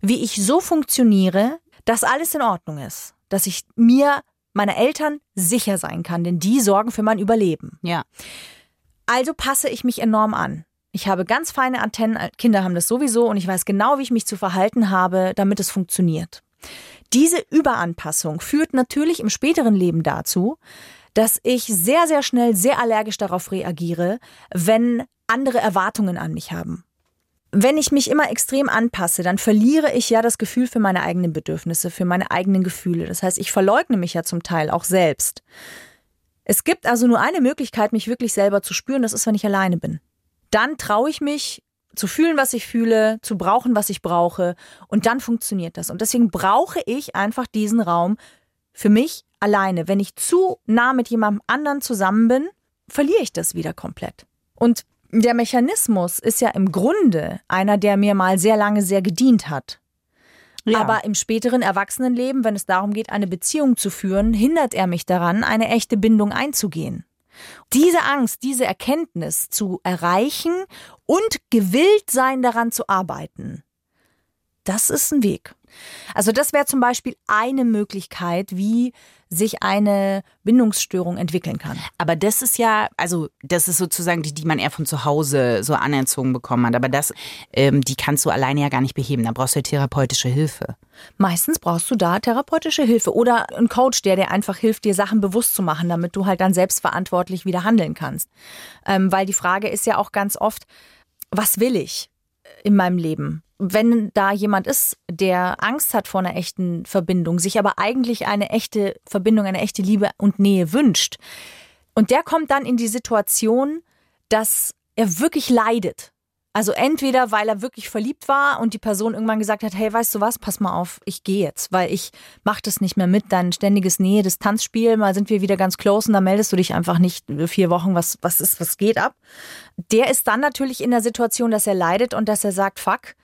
wie 0.00 0.22
ich 0.22 0.44
so 0.44 0.60
funktioniere, 0.60 1.58
dass 1.90 2.04
alles 2.04 2.36
in 2.36 2.42
Ordnung 2.42 2.78
ist. 2.78 3.14
Dass 3.30 3.48
ich 3.48 3.64
mir, 3.74 4.20
meiner 4.52 4.76
Eltern 4.76 5.18
sicher 5.34 5.76
sein 5.76 6.04
kann, 6.04 6.22
denn 6.22 6.38
die 6.38 6.60
sorgen 6.60 6.92
für 6.92 7.02
mein 7.02 7.18
Überleben. 7.18 7.80
Ja. 7.82 8.02
Also 9.06 9.34
passe 9.34 9.68
ich 9.68 9.82
mich 9.82 10.00
enorm 10.00 10.32
an. 10.32 10.64
Ich 10.92 11.08
habe 11.08 11.24
ganz 11.24 11.50
feine 11.50 11.82
Antennen, 11.82 12.16
Kinder 12.38 12.62
haben 12.62 12.76
das 12.76 12.86
sowieso 12.86 13.28
und 13.28 13.36
ich 13.36 13.46
weiß 13.48 13.64
genau, 13.64 13.98
wie 13.98 14.02
ich 14.02 14.12
mich 14.12 14.24
zu 14.24 14.36
verhalten 14.36 14.90
habe, 14.90 15.32
damit 15.34 15.58
es 15.58 15.68
funktioniert. 15.68 16.44
Diese 17.12 17.44
Überanpassung 17.50 18.40
führt 18.40 18.72
natürlich 18.72 19.18
im 19.18 19.28
späteren 19.28 19.74
Leben 19.74 20.04
dazu, 20.04 20.58
dass 21.14 21.40
ich 21.42 21.64
sehr, 21.64 22.06
sehr 22.06 22.22
schnell 22.22 22.54
sehr 22.54 22.78
allergisch 22.78 23.18
darauf 23.18 23.50
reagiere, 23.50 24.20
wenn 24.54 25.02
andere 25.26 25.58
Erwartungen 25.58 26.18
an 26.18 26.34
mich 26.34 26.52
haben. 26.52 26.84
Wenn 27.52 27.78
ich 27.78 27.90
mich 27.90 28.10
immer 28.10 28.30
extrem 28.30 28.68
anpasse, 28.68 29.22
dann 29.22 29.38
verliere 29.38 29.92
ich 29.92 30.08
ja 30.08 30.22
das 30.22 30.38
Gefühl 30.38 30.68
für 30.68 30.78
meine 30.78 31.02
eigenen 31.02 31.32
Bedürfnisse, 31.32 31.90
für 31.90 32.04
meine 32.04 32.30
eigenen 32.30 32.62
Gefühle. 32.62 33.06
Das 33.06 33.22
heißt, 33.22 33.38
ich 33.38 33.50
verleugne 33.50 33.96
mich 33.96 34.14
ja 34.14 34.22
zum 34.22 34.42
Teil 34.42 34.70
auch 34.70 34.84
selbst. 34.84 35.42
Es 36.44 36.64
gibt 36.64 36.86
also 36.86 37.06
nur 37.06 37.20
eine 37.20 37.40
Möglichkeit, 37.40 37.92
mich 37.92 38.08
wirklich 38.08 38.32
selber 38.32 38.62
zu 38.62 38.72
spüren, 38.74 39.02
das 39.02 39.12
ist, 39.12 39.26
wenn 39.26 39.34
ich 39.34 39.44
alleine 39.44 39.76
bin. 39.76 40.00
Dann 40.50 40.76
traue 40.76 41.10
ich 41.10 41.20
mich 41.20 41.62
zu 41.94 42.06
fühlen, 42.06 42.36
was 42.36 42.52
ich 42.52 42.66
fühle, 42.66 43.18
zu 43.22 43.36
brauchen, 43.36 43.74
was 43.74 43.90
ich 43.90 44.02
brauche 44.02 44.54
und 44.88 45.06
dann 45.06 45.20
funktioniert 45.20 45.76
das. 45.76 45.90
Und 45.90 46.00
deswegen 46.00 46.30
brauche 46.30 46.80
ich 46.86 47.16
einfach 47.16 47.46
diesen 47.46 47.80
Raum 47.80 48.16
für 48.72 48.88
mich 48.88 49.24
alleine. 49.40 49.88
Wenn 49.88 50.00
ich 50.00 50.14
zu 50.16 50.58
nah 50.66 50.92
mit 50.92 51.08
jemandem 51.08 51.42
anderen 51.46 51.80
zusammen 51.80 52.28
bin, 52.28 52.48
verliere 52.88 53.22
ich 53.22 53.32
das 53.32 53.54
wieder 53.54 53.72
komplett. 53.72 54.26
Und 54.54 54.84
der 55.12 55.34
Mechanismus 55.34 56.18
ist 56.18 56.40
ja 56.40 56.50
im 56.50 56.72
Grunde 56.72 57.40
einer, 57.48 57.78
der 57.78 57.96
mir 57.96 58.14
mal 58.14 58.38
sehr 58.38 58.56
lange 58.56 58.82
sehr 58.82 59.02
gedient 59.02 59.48
hat. 59.48 59.80
Ja. 60.64 60.80
Aber 60.80 61.04
im 61.04 61.14
späteren 61.14 61.62
Erwachsenenleben, 61.62 62.44
wenn 62.44 62.54
es 62.54 62.66
darum 62.66 62.92
geht, 62.92 63.10
eine 63.10 63.26
Beziehung 63.26 63.76
zu 63.76 63.90
führen, 63.90 64.32
hindert 64.32 64.74
er 64.74 64.86
mich 64.86 65.06
daran, 65.06 65.42
eine 65.42 65.68
echte 65.68 65.96
Bindung 65.96 66.32
einzugehen. 66.32 67.04
Diese 67.72 68.02
Angst, 68.02 68.42
diese 68.42 68.66
Erkenntnis 68.66 69.48
zu 69.48 69.80
erreichen 69.82 70.52
und 71.06 71.38
gewillt 71.48 72.10
sein, 72.10 72.42
daran 72.42 72.72
zu 72.72 72.88
arbeiten, 72.88 73.62
das 74.64 74.90
ist 74.90 75.12
ein 75.12 75.22
Weg. 75.22 75.54
Also 76.14 76.32
das 76.32 76.52
wäre 76.52 76.66
zum 76.66 76.80
Beispiel 76.80 77.16
eine 77.26 77.64
Möglichkeit, 77.64 78.56
wie 78.56 78.92
sich 79.28 79.62
eine 79.62 80.22
Bindungsstörung 80.42 81.16
entwickeln 81.16 81.58
kann. 81.58 81.78
Aber 81.98 82.16
das 82.16 82.42
ist 82.42 82.58
ja, 82.58 82.88
also 82.96 83.28
das 83.42 83.68
ist 83.68 83.76
sozusagen 83.76 84.22
die, 84.22 84.34
die 84.34 84.44
man 84.44 84.58
eher 84.58 84.72
von 84.72 84.86
zu 84.86 85.04
Hause 85.04 85.62
so 85.62 85.74
anerzogen 85.74 86.32
bekommen 86.32 86.66
hat. 86.66 86.74
Aber 86.74 86.88
das, 86.88 87.14
ähm, 87.52 87.80
die 87.80 87.94
kannst 87.94 88.24
du 88.24 88.30
alleine 88.30 88.60
ja 88.60 88.68
gar 88.68 88.80
nicht 88.80 88.94
beheben. 88.94 89.22
Da 89.22 89.30
brauchst 89.30 89.54
du 89.54 89.60
ja 89.60 89.62
therapeutische 89.62 90.28
Hilfe. 90.28 90.74
Meistens 91.16 91.60
brauchst 91.60 91.88
du 91.90 91.94
da 91.94 92.18
therapeutische 92.18 92.82
Hilfe 92.82 93.14
oder 93.14 93.54
einen 93.56 93.68
Coach, 93.68 94.02
der 94.02 94.16
dir 94.16 94.30
einfach 94.32 94.56
hilft, 94.56 94.84
dir 94.84 94.94
Sachen 94.94 95.20
bewusst 95.20 95.54
zu 95.54 95.62
machen, 95.62 95.88
damit 95.88 96.16
du 96.16 96.26
halt 96.26 96.40
dann 96.40 96.52
selbstverantwortlich 96.52 97.44
wieder 97.44 97.62
handeln 97.62 97.94
kannst. 97.94 98.28
Ähm, 98.84 99.12
weil 99.12 99.26
die 99.26 99.32
Frage 99.32 99.68
ist 99.68 99.86
ja 99.86 99.96
auch 99.96 100.10
ganz 100.10 100.36
oft, 100.36 100.64
was 101.30 101.60
will 101.60 101.76
ich 101.76 102.10
in 102.64 102.74
meinem 102.74 102.98
Leben? 102.98 103.44
Wenn 103.62 104.10
da 104.14 104.32
jemand 104.32 104.66
ist, 104.66 104.96
der 105.10 105.62
Angst 105.62 105.92
hat 105.92 106.08
vor 106.08 106.20
einer 106.20 106.34
echten 106.34 106.86
Verbindung, 106.86 107.38
sich 107.38 107.58
aber 107.58 107.78
eigentlich 107.78 108.26
eine 108.26 108.50
echte 108.50 108.98
Verbindung, 109.06 109.46
eine 109.46 109.60
echte 109.60 109.82
Liebe 109.82 110.10
und 110.16 110.38
Nähe 110.38 110.72
wünscht, 110.72 111.18
und 111.94 112.10
der 112.10 112.22
kommt 112.22 112.50
dann 112.50 112.64
in 112.64 112.76
die 112.76 112.88
Situation, 112.88 113.82
dass 114.28 114.74
er 114.96 115.18
wirklich 115.18 115.50
leidet. 115.50 116.12
Also 116.52 116.72
entweder, 116.72 117.30
weil 117.30 117.48
er 117.48 117.62
wirklich 117.62 117.88
verliebt 117.88 118.26
war 118.26 118.58
und 118.58 118.74
die 118.74 118.78
Person 118.78 119.14
irgendwann 119.14 119.38
gesagt 119.38 119.62
hat, 119.62 119.72
hey, 119.72 119.92
weißt 119.92 120.16
du 120.16 120.20
was, 120.20 120.38
pass 120.38 120.58
mal 120.58 120.72
auf, 120.72 120.98
ich 121.04 121.22
gehe 121.22 121.44
jetzt, 121.44 121.70
weil 121.72 121.92
ich 121.92 122.10
mach 122.42 122.60
das 122.60 122.80
nicht 122.80 122.96
mehr 122.96 123.06
mit, 123.06 123.26
dein 123.28 123.52
ständiges 123.52 124.00
Nähe-Distanzspiel, 124.00 124.96
mal 124.96 125.14
sind 125.14 125.30
wir 125.30 125.42
wieder 125.42 125.56
ganz 125.56 125.76
close 125.76 126.08
und 126.08 126.14
da 126.14 126.20
meldest 126.20 126.50
du 126.50 126.56
dich 126.56 126.74
einfach 126.74 126.98
nicht 126.98 127.24
vier 127.46 127.70
Wochen, 127.70 127.94
was, 127.94 128.18
was 128.20 128.40
ist, 128.40 128.60
was 128.60 128.78
geht 128.78 128.98
ab. 128.98 129.14
Der 129.92 130.10
ist 130.10 130.26
dann 130.26 130.40
natürlich 130.40 130.82
in 130.82 130.90
der 130.90 131.02
Situation, 131.02 131.52
dass 131.52 131.68
er 131.68 131.74
leidet 131.74 132.14
und 132.14 132.28
dass 132.28 132.42
er 132.42 132.52
sagt, 132.52 132.80
fuck, 132.80 133.14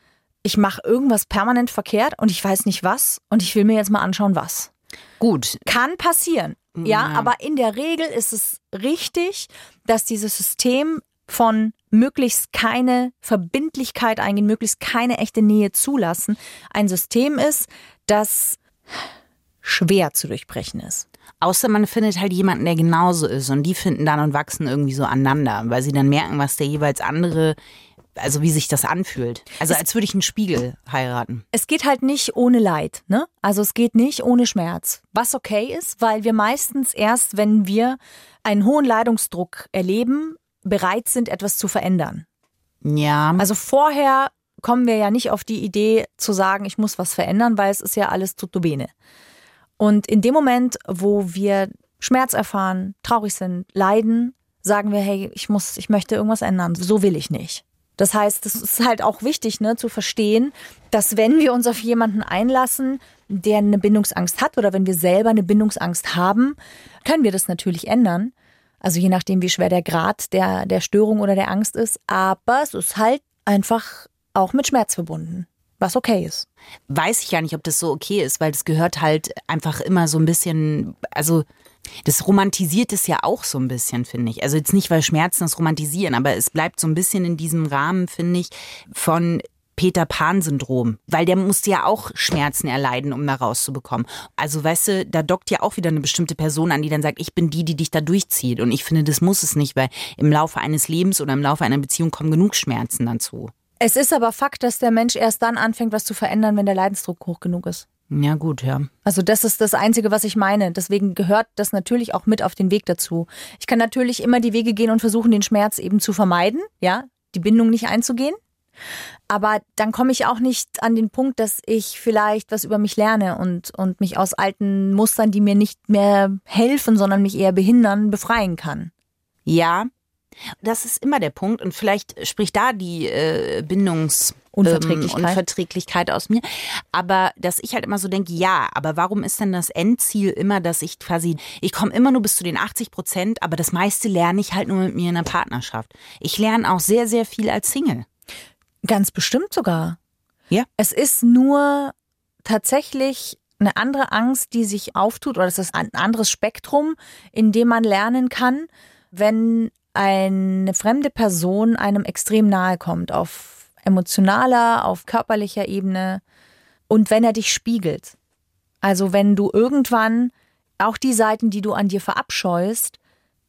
ich 0.47 0.57
mache 0.57 0.81
irgendwas 0.85 1.27
permanent 1.27 1.71
verkehrt 1.71 2.15
und 2.19 2.31
ich 2.31 2.43
weiß 2.43 2.67
nicht 2.67 2.85
was 2.85 3.21
und 3.31 3.43
ich 3.43 3.55
will 3.57 3.65
mir 3.65 3.75
jetzt 3.75 3.91
mal 3.91 4.01
anschauen, 4.01 4.37
was. 4.37 4.71
Gut, 5.19 5.59
Kann 5.67 5.97
passieren. 5.99 6.55
Ja, 6.77 7.07
aber 7.17 7.35
in 7.41 7.57
der 7.57 7.75
Regel 7.75 8.07
ist 8.07 8.33
es 8.33 8.61
richtig, 8.73 9.49
dass 9.87 10.05
dieses 10.05 10.37
System 10.37 11.01
von 11.27 11.73
möglichst 11.91 12.53
keine 12.53 13.13
Verbindlichkeit 13.21 14.21
eingehen, 14.21 14.47
möglichst 14.47 14.79
keine 14.79 15.19
echte 15.19 15.43
Nähe 15.43 15.73
zulassen, 15.73 16.37
ein 16.71 16.87
System 16.87 17.39
ist, 17.39 17.67
das 18.07 18.59
schwer 19.63 20.13
zu 20.13 20.29
durchbrechen 20.29 20.81
ist. 20.81 21.09
Außer 21.41 21.69
man 21.69 21.87
findet 21.87 22.21
halt 22.21 22.33
jemanden, 22.33 22.67
der 22.67 22.77
genauso 22.77 23.27
ist 23.27 23.51
und 23.51 23.65
die 23.65 23.75
finden 23.75 24.07
dann 24.07 24.21
und 24.21 24.33
wachsen 24.33 24.69
irgendwie 24.69 24.95
so 24.95 25.05
aneinander, 25.05 25.65
weil 25.67 25.83
sie 25.83 25.93
dann 25.93 26.09
merken, 26.09 26.39
was 26.39 26.57
der 26.57 26.67
jeweils 26.67 27.01
andere, 27.01 27.57
also 28.17 28.43
wie 28.43 28.51
sich 28.51 28.69
das 28.69 28.85
anfühlt. 28.85 29.45
Also 29.59 29.75
als 29.75 29.95
würde 29.95 30.05
ich 30.05 30.15
einen 30.15 30.23
Spiegel 30.23 30.77
heiraten. 30.91 31.45
Es 31.53 31.67
geht 31.67 31.85
halt 31.85 32.03
nicht 32.03 32.37
ohne 32.37 32.59
Leid, 32.59 33.03
ne? 33.09 33.27
Also 33.43 33.63
es 33.63 33.75
geht 33.75 33.95
nicht 33.95 34.23
ohne 34.23 34.47
Schmerz. 34.47 35.03
Was 35.13 35.35
okay 35.35 35.75
ist, 35.77 36.01
weil 36.01 36.25
wir 36.25 36.33
meistens 36.33 36.95
erst, 36.95 37.37
wenn 37.37 37.67
wir 37.67 37.99
einen 38.43 38.65
hohen 38.65 38.85
Leidungsdruck 38.85 39.69
erleben, 39.73 40.37
bereit 40.63 41.09
sind, 41.09 41.29
etwas 41.29 41.57
zu 41.57 41.69
verändern. 41.69 42.27
Ja, 42.83 43.35
Also 43.39 43.55
vorher 43.55 44.29
kommen 44.63 44.87
wir 44.87 44.97
ja 44.97 45.11
nicht 45.11 45.31
auf 45.31 45.45
die 45.45 45.65
Idee 45.65 46.07
zu 46.17 46.33
sagen, 46.33 46.65
ich 46.65 46.79
muss 46.79 46.99
was 46.99 47.15
verändern, 47.15 47.59
weil 47.59 47.71
es 47.71 47.81
ist 47.81 47.97
ja 47.97 48.09
alles 48.09 48.37
tutto 48.37 48.61
bene. 48.61 48.89
Und 49.77 50.07
in 50.07 50.23
dem 50.23 50.35
Moment, 50.35 50.79
wo 50.89 51.35
wir 51.35 51.71
Schmerz 51.99 52.33
erfahren, 52.33 52.95
traurig 53.03 53.35
sind, 53.35 53.67
leiden, 53.73 54.35
sagen 54.63 54.93
wir, 54.93 55.01
hey, 55.01 55.31
ich 55.35 55.49
muss, 55.49 55.77
ich 55.77 55.89
möchte 55.89 56.15
irgendwas 56.15 56.43
ändern. 56.43 56.75
So 56.75 57.03
will 57.03 57.17
ich 57.17 57.31
nicht. 57.31 57.65
Das 57.97 58.13
heißt, 58.15 58.45
es 58.47 58.55
ist 58.55 58.85
halt 58.85 59.03
auch 59.03 59.23
wichtig, 59.23 59.61
ne, 59.61 59.77
zu 59.77 59.89
verstehen, 59.89 60.53
dass 60.91 61.17
wenn 61.17 61.39
wir 61.39 61.53
uns 61.53 61.67
auf 61.67 61.79
jemanden 61.79 62.23
einlassen, 62.23 63.01
der 63.29 63.59
eine 63.59 63.79
Bindungsangst 63.79 64.41
hat 64.41 64.59
oder 64.59 64.73
wenn 64.73 64.87
wir 64.87 64.95
selber 64.95 65.31
eine 65.31 65.43
Bindungsangst 65.43 66.15
haben, 66.15 66.57
können 67.05 67.25
wir 67.25 67.33
das 67.33 67.49
natürlich 67.49 67.89
ändern. 67.89 68.33
Also 68.79 69.01
je 69.01 69.09
nachdem, 69.09 69.43
wie 69.43 69.49
schwer 69.49 69.69
der 69.69 69.83
Grad 69.83 70.33
der, 70.33 70.67
der 70.67 70.81
Störung 70.81 71.21
oder 71.21 71.35
der 71.35 71.51
Angst 71.51 71.75
ist. 71.75 71.99
Aber 72.07 72.61
es 72.63 72.75
ist 72.75 72.97
halt 72.97 73.23
einfach 73.45 74.07
auch 74.35 74.53
mit 74.53 74.67
Schmerz 74.67 74.95
verbunden, 74.95 75.47
was 75.79 75.97
okay 75.97 76.25
ist. 76.25 76.49
weiß 76.89 77.23
ich 77.23 77.31
gar 77.31 77.41
nicht, 77.41 77.55
ob 77.55 77.65
das 77.65 77.81
so 77.81 77.91
okay 77.91 78.23
ist, 78.23 78.39
weil 78.39 78.53
das 78.53 78.65
gehört 78.65 79.01
halt 79.01 79.31
einfach 79.47 79.81
immer 79.81 80.07
so 80.07 80.19
ein 80.19 80.27
bisschen, 80.27 80.95
also 81.11 81.45
das 82.05 82.27
romantisiert 82.27 82.93
es 82.93 83.07
ja 83.07 83.19
auch 83.23 83.45
so 83.45 83.59
ein 83.59 83.69
bisschen, 83.69 84.05
finde 84.05 84.31
ich. 84.31 84.43
Also 84.43 84.57
jetzt 84.57 84.73
nicht, 84.73 84.91
weil 84.91 85.03
Schmerzen 85.03 85.45
das 85.45 85.59
romantisieren, 85.59 86.15
aber 86.15 86.35
es 86.35 86.51
bleibt 86.51 86.81
so 86.81 86.87
ein 86.87 86.95
bisschen 86.95 87.25
in 87.25 87.37
diesem 87.37 87.67
Rahmen, 87.67 88.09
finde 88.09 88.41
ich, 88.41 88.49
von 88.93 89.41
Peter 89.77 90.07
Pan-Syndrom, 90.07 90.99
weil 91.07 91.27
der 91.27 91.37
musste 91.37 91.71
ja 91.71 91.85
auch 91.85 92.11
Schmerzen 92.15 92.67
erleiden, 92.67 93.13
um 93.13 93.27
da 93.27 93.35
rauszubekommen. 93.35 94.07
Also 94.35 94.65
weißt 94.65 94.89
du, 94.89 95.07
da 95.07 95.23
dockt 95.23 95.51
ja 95.51 95.61
auch 95.61 95.77
wieder 95.77 95.91
eine 95.91 96.01
bestimmte 96.01 96.35
Person 96.35 96.73
an, 96.73 96.81
die 96.81 96.89
dann 96.89 97.03
sagt, 97.03 97.21
ich 97.21 97.35
bin 97.35 97.51
die, 97.51 97.65
die 97.65 97.77
dich 97.77 97.91
da 97.91 98.01
durchzieht. 98.01 98.61
Und 98.61 98.73
ich 98.73 98.85
finde, 98.85 99.05
das 99.05 99.21
muss 99.21 99.43
es 99.43 99.55
nicht, 99.55 99.77
weil 99.77 99.91
im 100.17 100.33
Laufe 100.33 100.61
eines 100.61 100.89
Lebens 100.89 101.21
oder 101.21 101.35
im 101.35 101.43
Laufe 101.43 101.65
einer 101.65 101.79
Beziehung 101.79 102.11
kommen 102.11 102.31
genug 102.31 102.55
Schmerzen 102.55 103.05
dazu. 103.05 103.51
Es 103.79 103.97
ist 103.97 104.15
aber 104.15 104.33
Fakt, 104.33 104.63
dass 104.63 104.79
der 104.79 104.91
Mensch 104.91 105.17
erst 105.17 105.43
dann 105.43 105.59
anfängt, 105.59 105.93
was 105.93 106.07
zu 106.07 106.15
verändern, 106.15 106.57
wenn 106.57 106.65
der 106.65 106.75
Leidensdruck 106.75 107.27
hoch 107.27 107.41
genug 107.41 107.67
ist. 107.67 107.87
Ja, 108.09 108.37
gut, 108.37 108.63
ja. 108.63 108.81
Also 109.03 109.23
das 109.23 109.43
ist 109.43 109.61
das 109.61 109.75
Einzige, 109.75 110.11
was 110.11 110.25
ich 110.25 110.37
meine. 110.37 110.71
Deswegen 110.71 111.15
gehört 111.15 111.49
das 111.57 111.73
natürlich 111.73 112.15
auch 112.15 112.27
mit 112.27 112.43
auf 112.43 112.55
den 112.55 112.71
Weg 112.71 112.87
dazu. 112.87 113.27
Ich 113.59 113.67
kann 113.67 113.79
natürlich 113.79 114.23
immer 114.23 114.41
die 114.41 114.53
Wege 114.53 114.75
gehen 114.75 114.91
und 114.91 115.01
versuchen, 115.01 115.33
den 115.33 115.43
Schmerz 115.43 115.79
eben 115.79 115.99
zu 115.99 116.13
vermeiden, 116.13 116.61
ja, 116.81 117.05
die 117.35 117.41
Bindung 117.41 117.69
nicht 117.69 117.89
einzugehen. 117.89 118.35
Aber 119.27 119.61
dann 119.75 119.91
komme 119.91 120.13
ich 120.13 120.27
auch 120.27 120.39
nicht 120.39 120.83
an 120.83 120.95
den 120.95 121.11
Punkt, 121.11 121.41
dass 121.41 121.61
ich 121.67 121.99
vielleicht 121.99 122.53
was 122.53 122.63
über 122.63 122.79
mich 122.79 122.97
lerne 122.97 123.39
und, 123.39 123.73
und 123.77 124.01
mich 124.01 124.19
aus 124.19 124.35
alten 124.35 124.93
Mustern, 124.93 125.31
die 125.31 125.41
mir 125.41 125.55
nicht 125.55 125.89
mehr 125.89 126.39
helfen, 126.45 126.97
sondern 126.97 127.23
mich 127.23 127.37
eher 127.37 127.53
behindern, 127.53 128.11
befreien 128.11 128.57
kann. 128.57 128.93
Ja, 129.45 129.87
das 130.61 130.85
ist 130.85 131.03
immer 131.03 131.19
der 131.19 131.31
Punkt 131.31 131.63
und 131.63 131.73
vielleicht 131.73 132.27
spricht 132.27 132.55
da 132.57 132.73
die 132.73 133.07
äh, 133.07 133.63
Bindungs 133.67 134.35
Unverträglichkeit. 134.57 135.21
Ähm, 135.21 135.27
Unverträglichkeit 135.27 136.11
aus 136.11 136.29
mir. 136.29 136.41
Aber 136.91 137.31
dass 137.37 137.59
ich 137.61 137.75
halt 137.75 137.85
immer 137.85 137.99
so 137.99 138.09
denke, 138.09 138.33
ja, 138.33 138.69
aber 138.73 138.97
warum 138.97 139.23
ist 139.23 139.39
denn 139.39 139.53
das 139.53 139.71
Endziel 139.71 140.31
immer, 140.31 140.61
dass 140.61 140.83
ich 140.83 140.99
quasi, 140.99 141.37
ich 141.61 141.73
komme 141.73 141.93
immer 141.93 142.11
nur 142.11 142.23
bis 142.23 142.37
zu 142.37 142.43
den 142.43 142.57
80 142.57 142.91
Prozent, 142.91 143.43
aber 143.43 143.57
das 143.57 143.73
meiste 143.73 144.09
lerne 144.09 144.41
ich 144.41 144.55
halt 144.55 144.69
nur 144.69 144.79
mit 144.79 144.95
mir 144.95 145.11
in 145.11 145.15
der 145.15 145.23
Partnerschaft. 145.23 145.93
Ich 146.21 146.39
lerne 146.39 146.73
auch 146.73 146.81
sehr, 146.81 147.07
sehr 147.07 147.27
viel 147.27 147.51
als 147.51 147.71
Single. 147.71 148.07
Ganz 148.87 149.11
bestimmt 149.11 149.53
sogar. 149.53 149.99
Ja. 150.49 150.65
Es 150.77 150.93
ist 150.93 151.23
nur 151.23 151.93
tatsächlich 152.43 153.39
eine 153.59 153.77
andere 153.77 154.13
Angst, 154.13 154.55
die 154.55 154.65
sich 154.65 154.97
auftut, 154.97 155.37
oder 155.37 155.47
es 155.47 155.59
ist 155.59 155.75
ein 155.75 155.93
anderes 155.93 156.31
Spektrum, 156.31 156.95
in 157.33 157.53
dem 157.53 157.69
man 157.69 157.85
lernen 157.85 158.29
kann, 158.29 158.67
wenn 159.11 159.71
eine 159.93 160.75
fremde 160.75 161.11
Person 161.11 161.77
einem 161.77 162.05
extrem 162.05 162.49
nahe 162.49 162.79
kommt, 162.79 163.13
auf 163.13 163.66
emotionaler, 163.87 164.85
auf 164.85 165.07
körperlicher 165.07 165.69
Ebene 165.69 166.21
und 166.89 167.11
wenn 167.11 167.25
er 167.25 167.33
dich 167.33 167.53
spiegelt. 167.53 168.19
Also 168.81 169.13
wenn 169.13 169.37
du 169.37 169.51
irgendwann 169.53 170.33
auch 170.79 170.99
die 170.99 171.15
Seiten, 171.15 171.51
die 171.51 171.63
du 171.63 171.73
an 171.73 171.89
dir 171.89 172.01
verabscheust, 172.01 172.99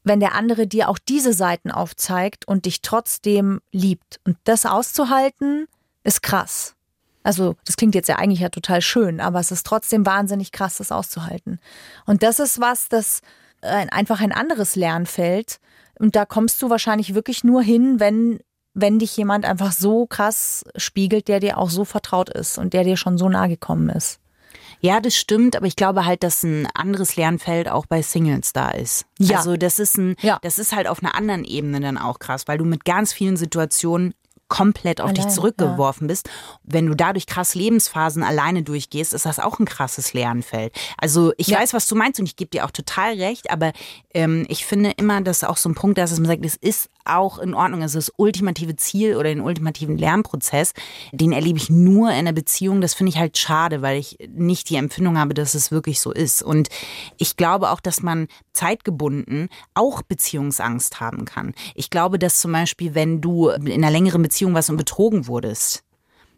wenn 0.03 0.19
der 0.21 0.35
andere 0.35 0.67
dir 0.67 0.87
auch 0.87 0.97
diese 0.97 1.33
Seiten 1.33 1.69
aufzeigt 1.71 2.47
und 2.47 2.65
dich 2.65 2.81
trotzdem 2.81 3.59
liebt. 3.71 4.21
Und 4.23 4.37
das 4.45 4.65
auszuhalten, 4.65 5.67
ist 6.03 6.23
krass. 6.23 6.75
Also, 7.23 7.57
das 7.65 7.75
klingt 7.75 7.93
jetzt 7.93 8.07
ja 8.07 8.15
eigentlich 8.15 8.39
ja 8.39 8.47
total 8.47 8.81
schön, 8.81 9.19
aber 9.19 9.41
es 9.41 9.51
ist 9.51 9.65
trotzdem 9.65 10.05
wahnsinnig 10.05 10.53
krass, 10.53 10.77
das 10.77 10.93
auszuhalten. 10.93 11.59
Und 12.05 12.23
das 12.23 12.39
ist 12.39 12.61
was, 12.61 12.87
das 12.87 13.21
einfach 13.61 14.21
ein 14.21 14.31
anderes 14.31 14.77
Lernfeld. 14.77 15.59
Und 15.99 16.15
da 16.15 16.25
kommst 16.25 16.61
du 16.61 16.69
wahrscheinlich 16.69 17.13
wirklich 17.13 17.43
nur 17.43 17.61
hin, 17.61 17.99
wenn, 17.99 18.39
wenn 18.79 18.99
dich 18.99 19.17
jemand 19.17 19.43
einfach 19.45 19.71
so 19.71 20.05
krass 20.05 20.63
spiegelt, 20.75 21.27
der 21.27 21.39
dir 21.39 21.57
auch 21.57 21.69
so 21.69 21.83
vertraut 21.83 22.29
ist 22.29 22.57
und 22.57 22.73
der 22.73 22.83
dir 22.83 22.95
schon 22.95 23.17
so 23.17 23.27
nahe 23.27 23.49
gekommen 23.49 23.89
ist. 23.89 24.19
Ja, 24.79 24.99
das 24.99 25.15
stimmt, 25.15 25.55
aber 25.55 25.65
ich 25.65 25.75
glaube 25.75 26.05
halt, 26.05 26.21
dass 26.21 26.43
ein 26.43 26.67
anderes 26.75 27.15
Lernfeld 27.15 27.67
auch 27.67 27.87
bei 27.87 28.03
Singles 28.03 28.53
da 28.53 28.69
ist. 28.69 29.05
Ja. 29.17 29.37
Also 29.37 29.57
das 29.57 29.79
ist 29.79 29.97
ein, 29.97 30.15
Ja. 30.21 30.37
das 30.43 30.59
ist 30.59 30.75
halt 30.75 30.87
auf 30.87 31.01
einer 31.01 31.15
anderen 31.15 31.43
Ebene 31.43 31.79
dann 31.79 31.97
auch 31.97 32.19
krass, 32.19 32.47
weil 32.47 32.59
du 32.59 32.65
mit 32.65 32.85
ganz 32.85 33.11
vielen 33.11 33.37
Situationen 33.37 34.13
komplett 34.47 35.01
auf 35.01 35.11
dich 35.13 35.25
Allein, 35.25 35.35
zurückgeworfen 35.35 36.07
bist. 36.07 36.29
Wenn 36.63 36.85
du 36.87 36.95
dadurch 36.95 37.25
krass 37.27 37.55
Lebensphasen 37.55 38.23
alleine 38.23 38.63
durchgehst, 38.63 39.13
ist 39.13 39.25
das 39.25 39.39
auch 39.39 39.59
ein 39.59 39.65
krasses 39.65 40.13
Lernfeld. 40.13 40.73
Also 40.97 41.33
ich 41.37 41.47
Ja. 41.47 41.59
weiß, 41.59 41.73
was 41.73 41.87
du 41.87 41.95
meinst 41.95 42.19
und 42.19 42.25
ich 42.25 42.35
gebe 42.35 42.49
dir 42.51 42.65
auch 42.65 42.71
total 42.71 43.13
recht, 43.15 43.51
aber 43.51 43.73
ähm, 44.13 44.45
ich 44.49 44.65
finde 44.65 44.91
immer, 44.97 45.21
dass 45.21 45.43
auch 45.43 45.57
so 45.57 45.69
ein 45.69 45.75
Punkt, 45.75 45.97
dass 45.97 46.11
man 46.17 46.25
sagt, 46.25 46.45
es 46.45 46.55
ist 46.55 46.89
auch 47.05 47.39
in 47.39 47.53
Ordnung, 47.53 47.81
also 47.81 47.97
das 47.97 48.11
ultimative 48.17 48.75
Ziel 48.75 49.15
oder 49.15 49.29
den 49.29 49.41
ultimativen 49.41 49.97
Lernprozess, 49.97 50.73
den 51.11 51.31
erlebe 51.31 51.57
ich 51.57 51.69
nur 51.69 52.09
in 52.09 52.15
einer 52.17 52.33
Beziehung. 52.33 52.81
Das 52.81 52.93
finde 52.93 53.11
ich 53.11 53.17
halt 53.17 53.37
schade, 53.37 53.81
weil 53.81 53.97
ich 53.97 54.17
nicht 54.29 54.69
die 54.69 54.75
Empfindung 54.75 55.17
habe, 55.17 55.33
dass 55.33 55.55
es 55.55 55.71
wirklich 55.71 55.99
so 56.01 56.11
ist. 56.11 56.41
Und 56.43 56.67
ich 57.17 57.37
glaube 57.37 57.71
auch, 57.71 57.79
dass 57.79 58.01
man 58.01 58.27
zeitgebunden 58.53 59.49
auch 59.73 60.01
Beziehungsangst 60.01 60.99
haben 60.99 61.25
kann. 61.25 61.53
Ich 61.75 61.89
glaube, 61.89 62.19
dass 62.19 62.39
zum 62.39 62.51
Beispiel, 62.51 62.93
wenn 62.95 63.21
du 63.21 63.49
in 63.49 63.71
einer 63.83 63.91
längeren 63.91 64.21
Beziehung 64.21 64.36
warst 64.53 64.69
und 64.69 64.77
betrogen 64.77 65.27
wurdest, 65.27 65.83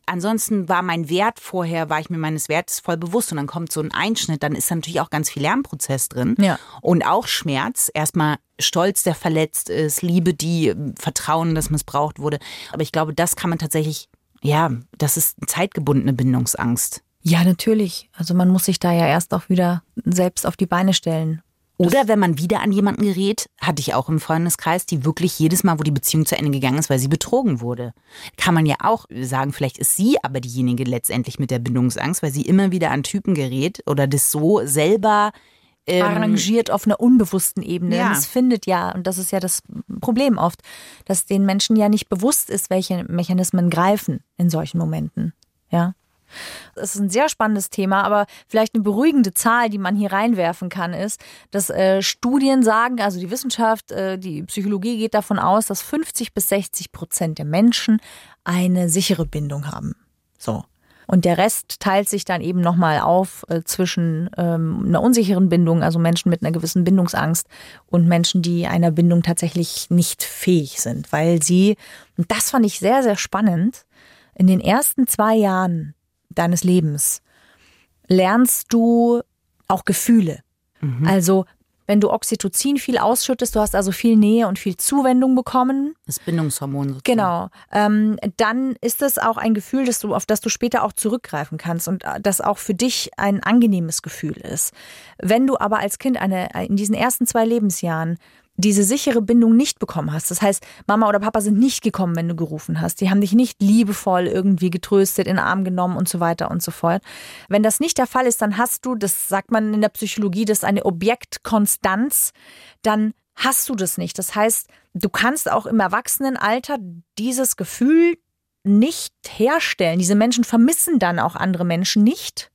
ansonsten 0.06 0.68
war 0.68 0.82
mein 0.82 1.10
Wert 1.10 1.40
vorher, 1.40 1.90
war 1.90 2.00
ich 2.00 2.10
mir 2.10 2.18
meines 2.18 2.50
Wertes 2.50 2.80
voll 2.80 2.98
bewusst 2.98 3.32
und 3.32 3.38
dann 3.38 3.48
kommt 3.48 3.72
so 3.72 3.80
ein 3.82 3.92
Einschnitt, 3.92 4.42
dann 4.44 4.56
ist 4.56 4.70
da 4.72 4.76
natürlich 4.76 5.02
auch 5.02 5.10
ganz 5.10 5.30
viel 5.30 5.44
Lernprozess 5.44 6.10
drin 6.10 6.36
Ja. 6.40 6.58
und 6.82 7.04
auch 7.06 7.28
Schmerz. 7.28 7.92
Erstmal 7.94 8.38
Stolz, 8.60 9.04
der 9.04 9.16
verletzt 9.16 9.70
ist, 9.70 10.02
Liebe, 10.02 10.34
die 10.34 10.74
Vertrauen, 10.98 11.56
das 11.56 11.70
missbraucht 11.70 12.20
wurde. 12.20 12.40
Aber 12.72 12.82
ich 12.82 12.92
glaube, 12.92 13.14
das 13.14 13.36
kann 13.36 13.50
man 13.50 13.60
tatsächlich, 13.60 14.10
ja, 14.42 14.72
das 14.98 15.16
ist 15.18 15.38
zeitgebundene 15.48 16.14
Bindungsangst. 16.14 17.04
Ja, 17.22 17.44
natürlich. 17.44 18.10
Also 18.14 18.34
man 18.34 18.50
muss 18.50 18.66
sich 18.66 18.80
da 18.80 18.92
ja 18.94 19.06
erst 19.06 19.34
auch 19.34 19.50
wieder 19.50 19.84
selbst 20.06 20.46
auf 20.48 20.56
die 20.58 20.66
Beine 20.66 20.94
stellen. 20.94 21.42
Oder 21.82 22.10
wenn 22.10 22.20
man 22.20 22.38
wieder 22.38 22.60
an 22.60 22.74
jemanden 22.74 23.04
gerät, 23.04 23.50
hatte 23.62 23.80
ich 23.80 23.94
auch 23.94 24.10
im 24.10 24.20
Freundeskreis, 24.20 24.86
die 24.86 25.06
wirklich 25.06 25.40
jedes 25.40 25.64
Mal, 25.64 25.80
wo 25.80 25.84
die 25.84 25.92
Beziehung 25.92 26.26
zu 26.26 26.38
Ende 26.38 26.52
gegangen 26.52 26.78
ist, 26.78 26.90
weil 26.90 27.00
sie 27.00 27.08
betrogen 27.08 27.62
wurde. 27.62 27.94
Kann 28.36 28.54
man 28.54 28.66
ja 28.66 28.76
auch 28.84 29.06
sagen, 29.10 29.54
vielleicht 29.54 29.78
ist 29.78 29.96
sie 29.96 30.18
aber 30.22 30.42
diejenige 30.42 30.84
letztendlich 30.84 31.40
mit 31.40 31.52
der 31.52 31.60
Bindungsangst, 31.60 32.22
weil 32.22 32.34
sie 32.34 32.42
immer 32.42 32.74
wieder 32.74 32.92
an 32.92 33.04
Typen 33.04 33.34
gerät 33.34 33.82
oder 33.86 34.08
das 34.08 34.30
so 34.30 34.60
selber 34.66 35.32
ähm, 35.88 36.04
arrangiert 36.04 36.70
auf 36.70 36.86
einer 36.86 37.00
unbewussten 37.00 37.64
Ebene. 37.64 37.96
Ja. 37.96 38.12
Es 38.12 38.26
findet 38.26 38.66
ja, 38.66 38.92
und 38.92 39.08
das 39.08 39.18
ist 39.18 39.32
ja 39.32 39.40
das 39.40 39.64
Problem 40.02 40.38
oft, 40.38 40.62
dass 41.06 41.28
den 41.28 41.46
Menschen 41.46 41.78
ja 41.78 41.88
nicht 41.88 42.10
bewusst 42.10 42.50
ist, 42.50 42.70
welche 42.70 43.06
Mechanismen 43.06 43.70
greifen 43.70 44.20
in 44.36 44.50
solchen 44.50 44.80
Momenten. 44.80 45.32
Ja. 45.72 45.94
Es 46.76 46.96
ist 46.96 47.02
ein 47.02 47.10
sehr 47.10 47.30
spannendes 47.30 47.70
Thema, 47.70 48.04
aber 48.04 48.26
vielleicht 48.48 48.76
eine 48.76 48.84
beruhigende 48.84 49.34
Zahl, 49.34 49.70
die 49.70 49.78
man 49.78 49.96
hier 49.96 50.12
reinwerfen 50.12 50.70
kann, 50.70 50.94
ist, 50.94 51.22
dass 51.52 51.70
äh, 51.70 52.02
Studien 52.02 52.64
sagen, 52.64 53.02
also 53.02 53.20
die 53.20 53.32
Wissenschaft, 53.32 53.92
äh, 53.92 54.18
die 54.18 54.44
Psychologie 54.44 54.98
geht 54.98 55.14
davon 55.14 55.40
aus, 55.40 55.68
dass 55.68 55.82
50 55.82 56.34
bis 56.34 56.50
60 56.50 56.92
Prozent 56.92 57.38
der 57.38 57.46
Menschen 57.46 58.02
eine 58.44 58.90
sichere 58.90 59.26
Bindung 59.26 59.68
haben. 59.72 59.96
So. 60.38 60.64
Und 61.12 61.26
der 61.26 61.40
Rest 61.40 61.80
teilt 61.80 62.08
sich 62.08 62.24
dann 62.24 62.40
eben 62.40 62.62
nochmal 62.62 63.00
auf 63.00 63.44
äh, 63.50 63.64
zwischen 63.64 64.30
ähm, 64.38 64.86
einer 64.86 65.02
unsicheren 65.02 65.50
Bindung, 65.50 65.82
also 65.82 65.98
Menschen 65.98 66.30
mit 66.30 66.44
einer 66.44 66.52
gewissen 66.52 66.84
Bindungsangst 66.84 67.48
und 67.88 68.08
Menschen, 68.08 68.44
die 68.44 68.68
einer 68.68 68.92
Bindung 68.92 69.24
tatsächlich 69.24 69.90
nicht 69.90 70.22
fähig 70.22 70.80
sind, 70.80 71.12
weil 71.12 71.42
sie, 71.42 71.78
und 72.16 72.32
das 72.32 72.52
fand 72.52 72.64
ich 72.64 72.78
sehr, 72.78 73.02
sehr 73.02 73.18
spannend, 73.18 73.88
in 74.36 74.46
den 74.46 74.60
ersten 74.60 75.08
zwei 75.08 75.34
Jahren 75.34 75.96
deines 76.30 76.64
Lebens 76.64 77.22
lernst 78.08 78.74
du 78.74 79.22
auch 79.68 79.86
Gefühle. 79.86 80.40
Also 81.06 81.46
wenn 81.90 82.00
du 82.00 82.12
Oxytocin 82.12 82.78
viel 82.78 83.00
ausschüttest, 83.00 83.56
du 83.56 83.60
hast 83.60 83.76
also 83.76 83.92
viel 83.92 84.16
Nähe 84.16 84.48
und 84.48 84.60
viel 84.60 84.78
Zuwendung 84.78 85.34
bekommen, 85.34 85.96
das 86.06 86.20
Bindungshormon. 86.20 86.90
Sozusagen. 86.90 87.04
Genau. 87.04 87.50
Ähm, 87.72 88.18
dann 88.38 88.76
ist 88.80 89.02
es 89.02 89.18
auch 89.18 89.38
ein 89.38 89.56
Gefühl, 89.56 89.86
das 89.86 90.00
du, 90.00 90.14
auf 90.14 90.28
das 90.28 90.40
du 90.40 90.50
später 90.50 90.84
auch 90.84 90.94
zurückgreifen 90.94 91.58
kannst 91.58 91.88
und 91.88 92.04
äh, 92.04 92.22
das 92.22 92.42
auch 92.42 92.60
für 92.60 92.76
dich 92.76 93.10
ein 93.18 93.42
angenehmes 93.42 94.04
Gefühl 94.04 94.38
ist. 94.38 94.72
Wenn 95.18 95.48
du 95.48 95.58
aber 95.58 95.80
als 95.80 95.98
Kind 95.98 96.22
eine, 96.22 96.50
in 96.68 96.76
diesen 96.76 96.94
ersten 96.94 97.26
zwei 97.26 97.44
Lebensjahren 97.44 98.20
diese 98.60 98.84
sichere 98.84 99.22
Bindung 99.22 99.56
nicht 99.56 99.80
bekommen 99.80 100.12
hast. 100.12 100.30
Das 100.32 100.42
heißt, 100.42 100.66
Mama 100.86 101.08
oder 101.08 101.20
Papa 101.20 101.40
sind 101.40 101.58
nicht 101.58 101.82
gekommen, 101.82 102.16
wenn 102.18 102.28
du 102.28 102.36
gerufen 102.36 102.82
hast. 102.82 103.00
Die 103.00 103.10
haben 103.10 103.22
dich 103.22 103.34
nicht 103.34 103.62
liebevoll 103.62 104.28
irgendwie 104.28 104.70
getröstet, 104.70 105.28
in 105.28 105.38
den 105.38 105.44
Arm 105.46 105.64
genommen 105.64 105.96
und 105.96 106.10
so 106.10 106.20
weiter 106.20 106.52
und 106.52 106.62
so 106.62 106.72
fort. 106.72 107.02
Wenn 107.48 107.64
das 107.64 107.80
nicht 107.80 107.98
der 107.98 108.08
Fall 108.08 108.26
ist, 108.26 108.42
dann 108.42 108.58
hast 108.58 108.86
du, 108.86 108.96
das 108.96 109.30
sagt 109.30 109.52
man 109.52 109.74
in 109.74 109.82
der 109.82 109.90
Psychologie, 109.90 110.44
das 110.44 110.60
ist 110.60 110.64
eine 110.66 110.84
Objektkonstanz, 110.86 112.34
dann 112.82 113.14
hast 113.36 113.70
du 113.70 113.76
das 113.76 113.98
nicht. 113.98 114.20
Das 114.20 114.36
heißt, 114.36 114.68
du 114.94 115.10
kannst 115.10 115.50
auch 115.50 115.66
im 115.66 115.80
Erwachsenenalter 115.80 116.80
dieses 117.18 117.56
Gefühl 117.56 118.18
nicht 118.66 119.14
herstellen. 119.30 120.00
Diese 120.00 120.16
Menschen 120.16 120.44
vermissen 120.44 121.00
dann 121.00 121.20
auch 121.20 121.38
andere 121.38 121.64
Menschen 121.64 122.04
nicht, 122.04 122.52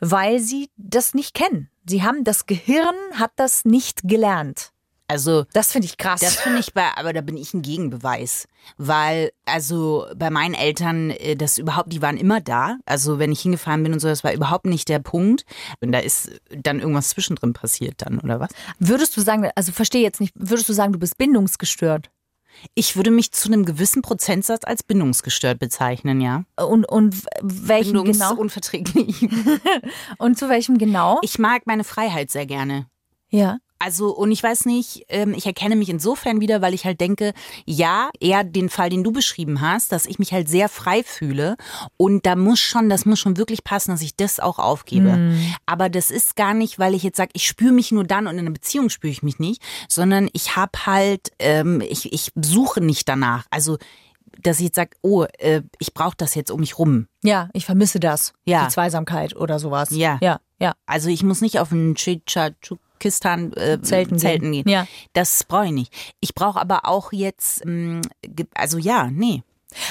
weil 0.00 0.40
sie 0.40 0.70
das 0.78 1.12
nicht 1.12 1.34
kennen. 1.34 1.68
Sie 1.86 2.02
haben 2.02 2.24
das 2.24 2.46
Gehirn 2.46 2.94
hat 3.12 3.32
das 3.36 3.66
nicht 3.66 4.00
gelernt. 4.04 4.73
Also 5.06 5.44
Das 5.52 5.72
finde 5.72 5.86
ich 5.86 5.98
krass. 5.98 6.20
Das 6.20 6.36
finde 6.36 6.60
ich 6.60 6.72
bei, 6.72 6.86
aber 6.96 7.12
da 7.12 7.20
bin 7.20 7.36
ich 7.36 7.52
ein 7.52 7.62
Gegenbeweis. 7.62 8.48
Weil, 8.78 9.32
also 9.44 10.06
bei 10.16 10.30
meinen 10.30 10.54
Eltern, 10.54 11.10
äh, 11.10 11.36
das 11.36 11.58
überhaupt, 11.58 11.92
die 11.92 12.00
waren 12.00 12.16
immer 12.16 12.40
da. 12.40 12.78
Also 12.86 13.18
wenn 13.18 13.30
ich 13.30 13.40
hingefahren 13.42 13.82
bin 13.82 13.92
und 13.92 14.00
so, 14.00 14.08
das 14.08 14.24
war 14.24 14.32
überhaupt 14.32 14.64
nicht 14.64 14.88
der 14.88 15.00
Punkt. 15.00 15.44
Und 15.80 15.92
da 15.92 15.98
ist 15.98 16.30
dann 16.50 16.80
irgendwas 16.80 17.10
zwischendrin 17.10 17.52
passiert 17.52 17.96
dann, 17.98 18.18
oder 18.20 18.40
was? 18.40 18.50
würdest 18.78 19.16
du 19.16 19.20
sagen, 19.20 19.50
also 19.54 19.72
verstehe 19.72 20.02
jetzt 20.02 20.20
nicht, 20.20 20.32
würdest 20.36 20.68
du 20.68 20.72
sagen, 20.72 20.92
du 20.92 20.98
bist 20.98 21.18
bindungsgestört? 21.18 22.10
Ich 22.74 22.96
würde 22.96 23.10
mich 23.10 23.32
zu 23.32 23.48
einem 23.48 23.64
gewissen 23.64 24.00
Prozentsatz 24.00 24.62
als 24.64 24.82
bindungsgestört 24.84 25.58
bezeichnen, 25.58 26.20
ja. 26.20 26.44
Und, 26.56 26.88
und 26.88 27.24
welchen 27.42 27.92
genau? 27.92 28.04
Bindungsunverträglich. 28.04 29.28
Und 30.18 30.38
zu 30.38 30.48
welchem 30.48 30.78
genau? 30.78 31.18
Ich 31.22 31.38
mag 31.38 31.66
meine 31.66 31.84
Freiheit 31.84 32.30
sehr 32.30 32.46
gerne. 32.46 32.86
ja. 33.28 33.58
Also, 33.78 34.14
und 34.14 34.32
ich 34.32 34.42
weiß 34.42 34.66
nicht, 34.66 35.04
ähm, 35.08 35.34
ich 35.34 35.46
erkenne 35.46 35.76
mich 35.76 35.88
insofern 35.88 36.40
wieder, 36.40 36.62
weil 36.62 36.74
ich 36.74 36.84
halt 36.84 37.00
denke, 37.00 37.32
ja, 37.66 38.10
eher 38.20 38.44
den 38.44 38.68
Fall, 38.68 38.88
den 38.88 39.04
du 39.04 39.12
beschrieben 39.12 39.60
hast, 39.60 39.92
dass 39.92 40.06
ich 40.06 40.18
mich 40.18 40.32
halt 40.32 40.48
sehr 40.48 40.68
frei 40.68 41.02
fühle. 41.02 41.56
Und 41.96 42.24
da 42.24 42.36
muss 42.36 42.60
schon, 42.60 42.88
das 42.88 43.04
muss 43.04 43.18
schon 43.18 43.36
wirklich 43.36 43.64
passen, 43.64 43.90
dass 43.90 44.00
ich 44.02 44.16
das 44.16 44.40
auch 44.40 44.58
aufgebe. 44.58 45.34
Aber 45.66 45.88
das 45.88 46.10
ist 46.10 46.36
gar 46.36 46.54
nicht, 46.54 46.78
weil 46.78 46.94
ich 46.94 47.02
jetzt 47.02 47.16
sage, 47.16 47.30
ich 47.34 47.46
spüre 47.46 47.72
mich 47.72 47.92
nur 47.92 48.04
dann 48.04 48.26
und 48.26 48.34
in 48.34 48.40
einer 48.40 48.50
Beziehung 48.52 48.88
spüre 48.88 49.10
ich 49.10 49.22
mich 49.22 49.38
nicht, 49.38 49.60
sondern 49.88 50.28
ich 50.32 50.56
habe 50.56 50.86
halt, 50.86 51.32
ähm, 51.38 51.80
ich, 51.80 52.12
ich 52.12 52.32
suche 52.36 52.80
nicht 52.80 53.08
danach. 53.08 53.44
Also, 53.50 53.78
dass 54.40 54.58
ich 54.58 54.66
jetzt 54.66 54.76
sage, 54.76 54.90
oh, 55.02 55.24
äh, 55.38 55.62
ich 55.78 55.94
brauche 55.94 56.16
das 56.16 56.34
jetzt 56.34 56.50
um 56.50 56.60
mich 56.60 56.78
rum. 56.78 57.06
Ja, 57.22 57.48
ich 57.52 57.66
vermisse 57.66 58.00
das. 58.00 58.32
Ja. 58.44 58.64
Die 58.64 58.72
Zweisamkeit 58.72 59.36
oder 59.36 59.58
sowas. 59.58 59.90
Ja. 59.90 60.18
Ja, 60.22 60.40
ja. 60.60 60.74
Also 60.86 61.08
ich 61.08 61.22
muss 61.22 61.40
nicht 61.40 61.58
auf 61.58 61.72
einen 61.72 61.96
Chichachukistan 63.10 63.52
äh, 63.54 63.80
Zelten 63.82 64.18
Zelten 64.18 64.52
gehen. 64.52 64.64
gehen. 64.64 64.72
Ja. 64.72 64.86
Das 65.12 65.44
brauche 65.44 65.66
ich 65.66 65.72
nicht. 65.72 65.92
Ich 66.20 66.34
brauche 66.34 66.60
aber 66.60 66.86
auch 66.86 67.12
jetzt, 67.12 67.62
ge- 67.64 68.46
also 68.54 68.78
ja, 68.78 69.08
nee. 69.10 69.42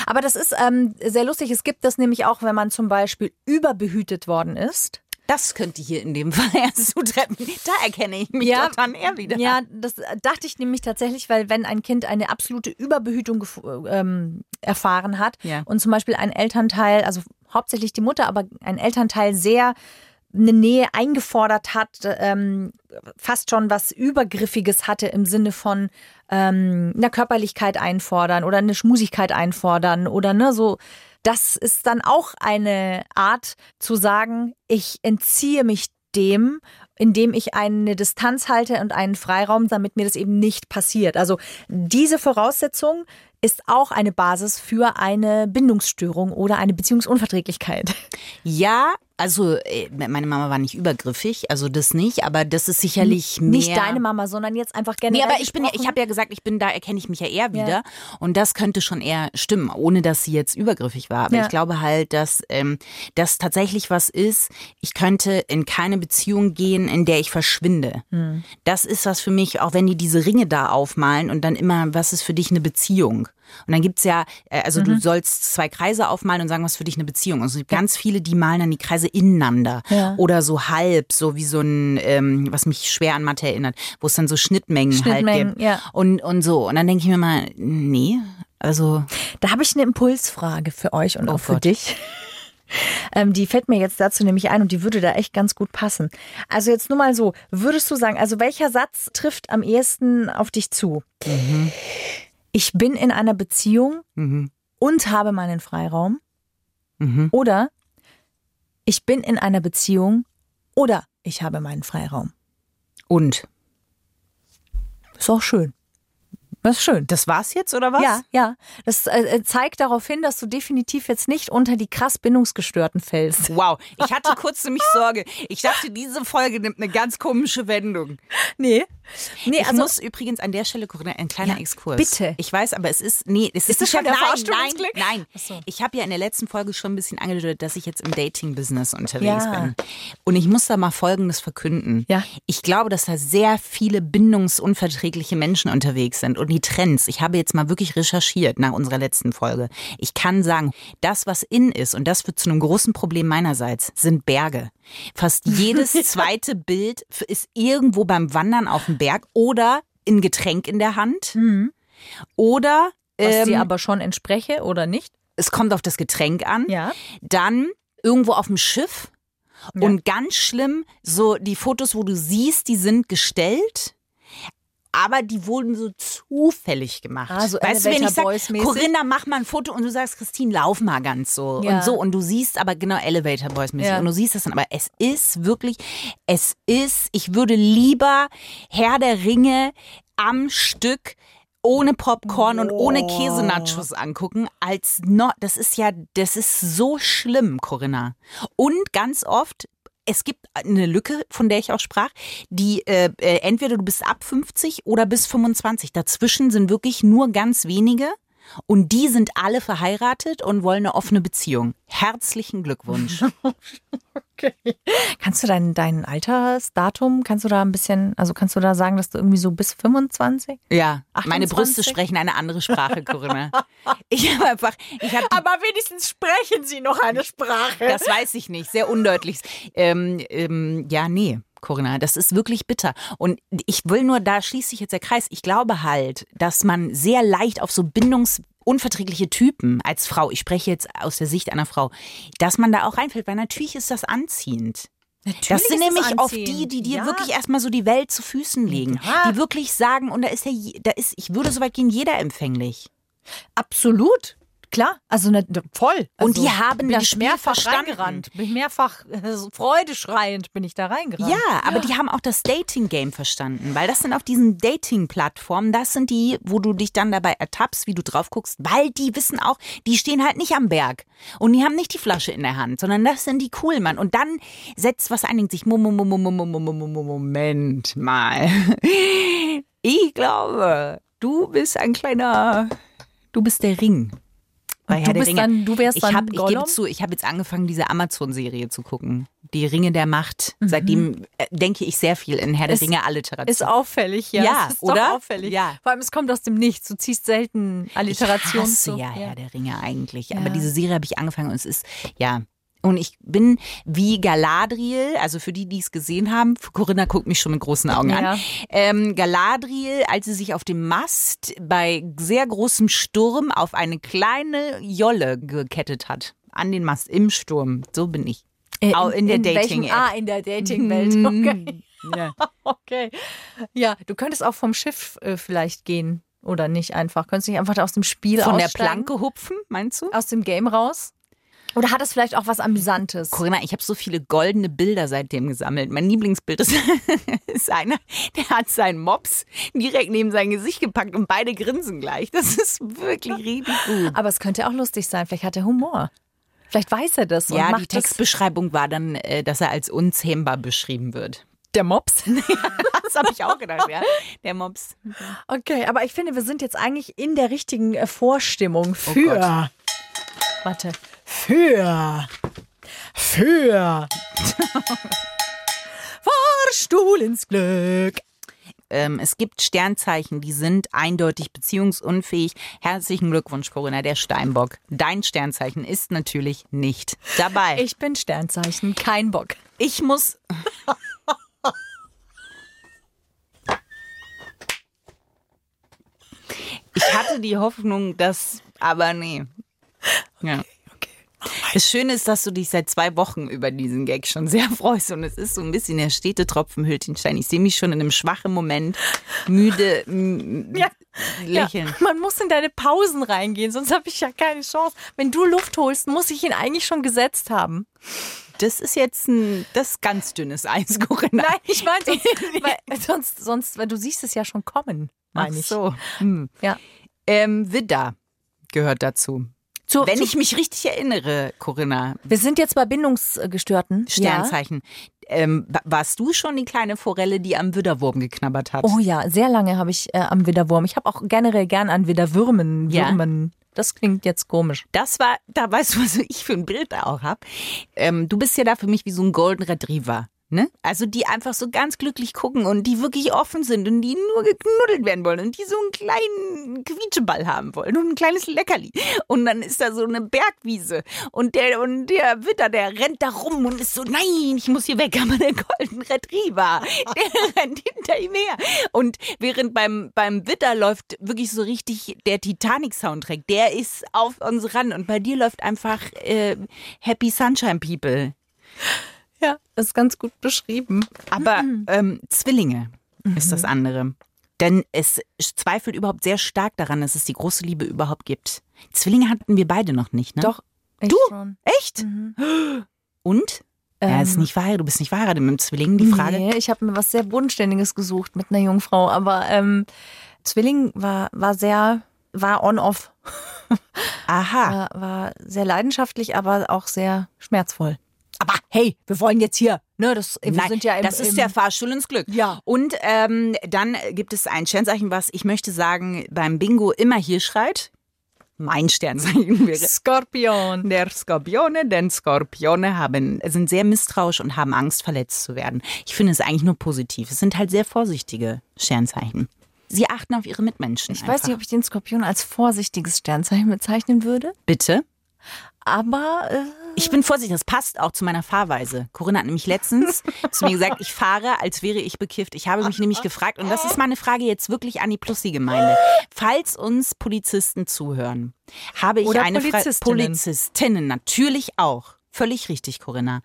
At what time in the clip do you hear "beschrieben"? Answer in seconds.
350.58-351.13, 470.41-471.06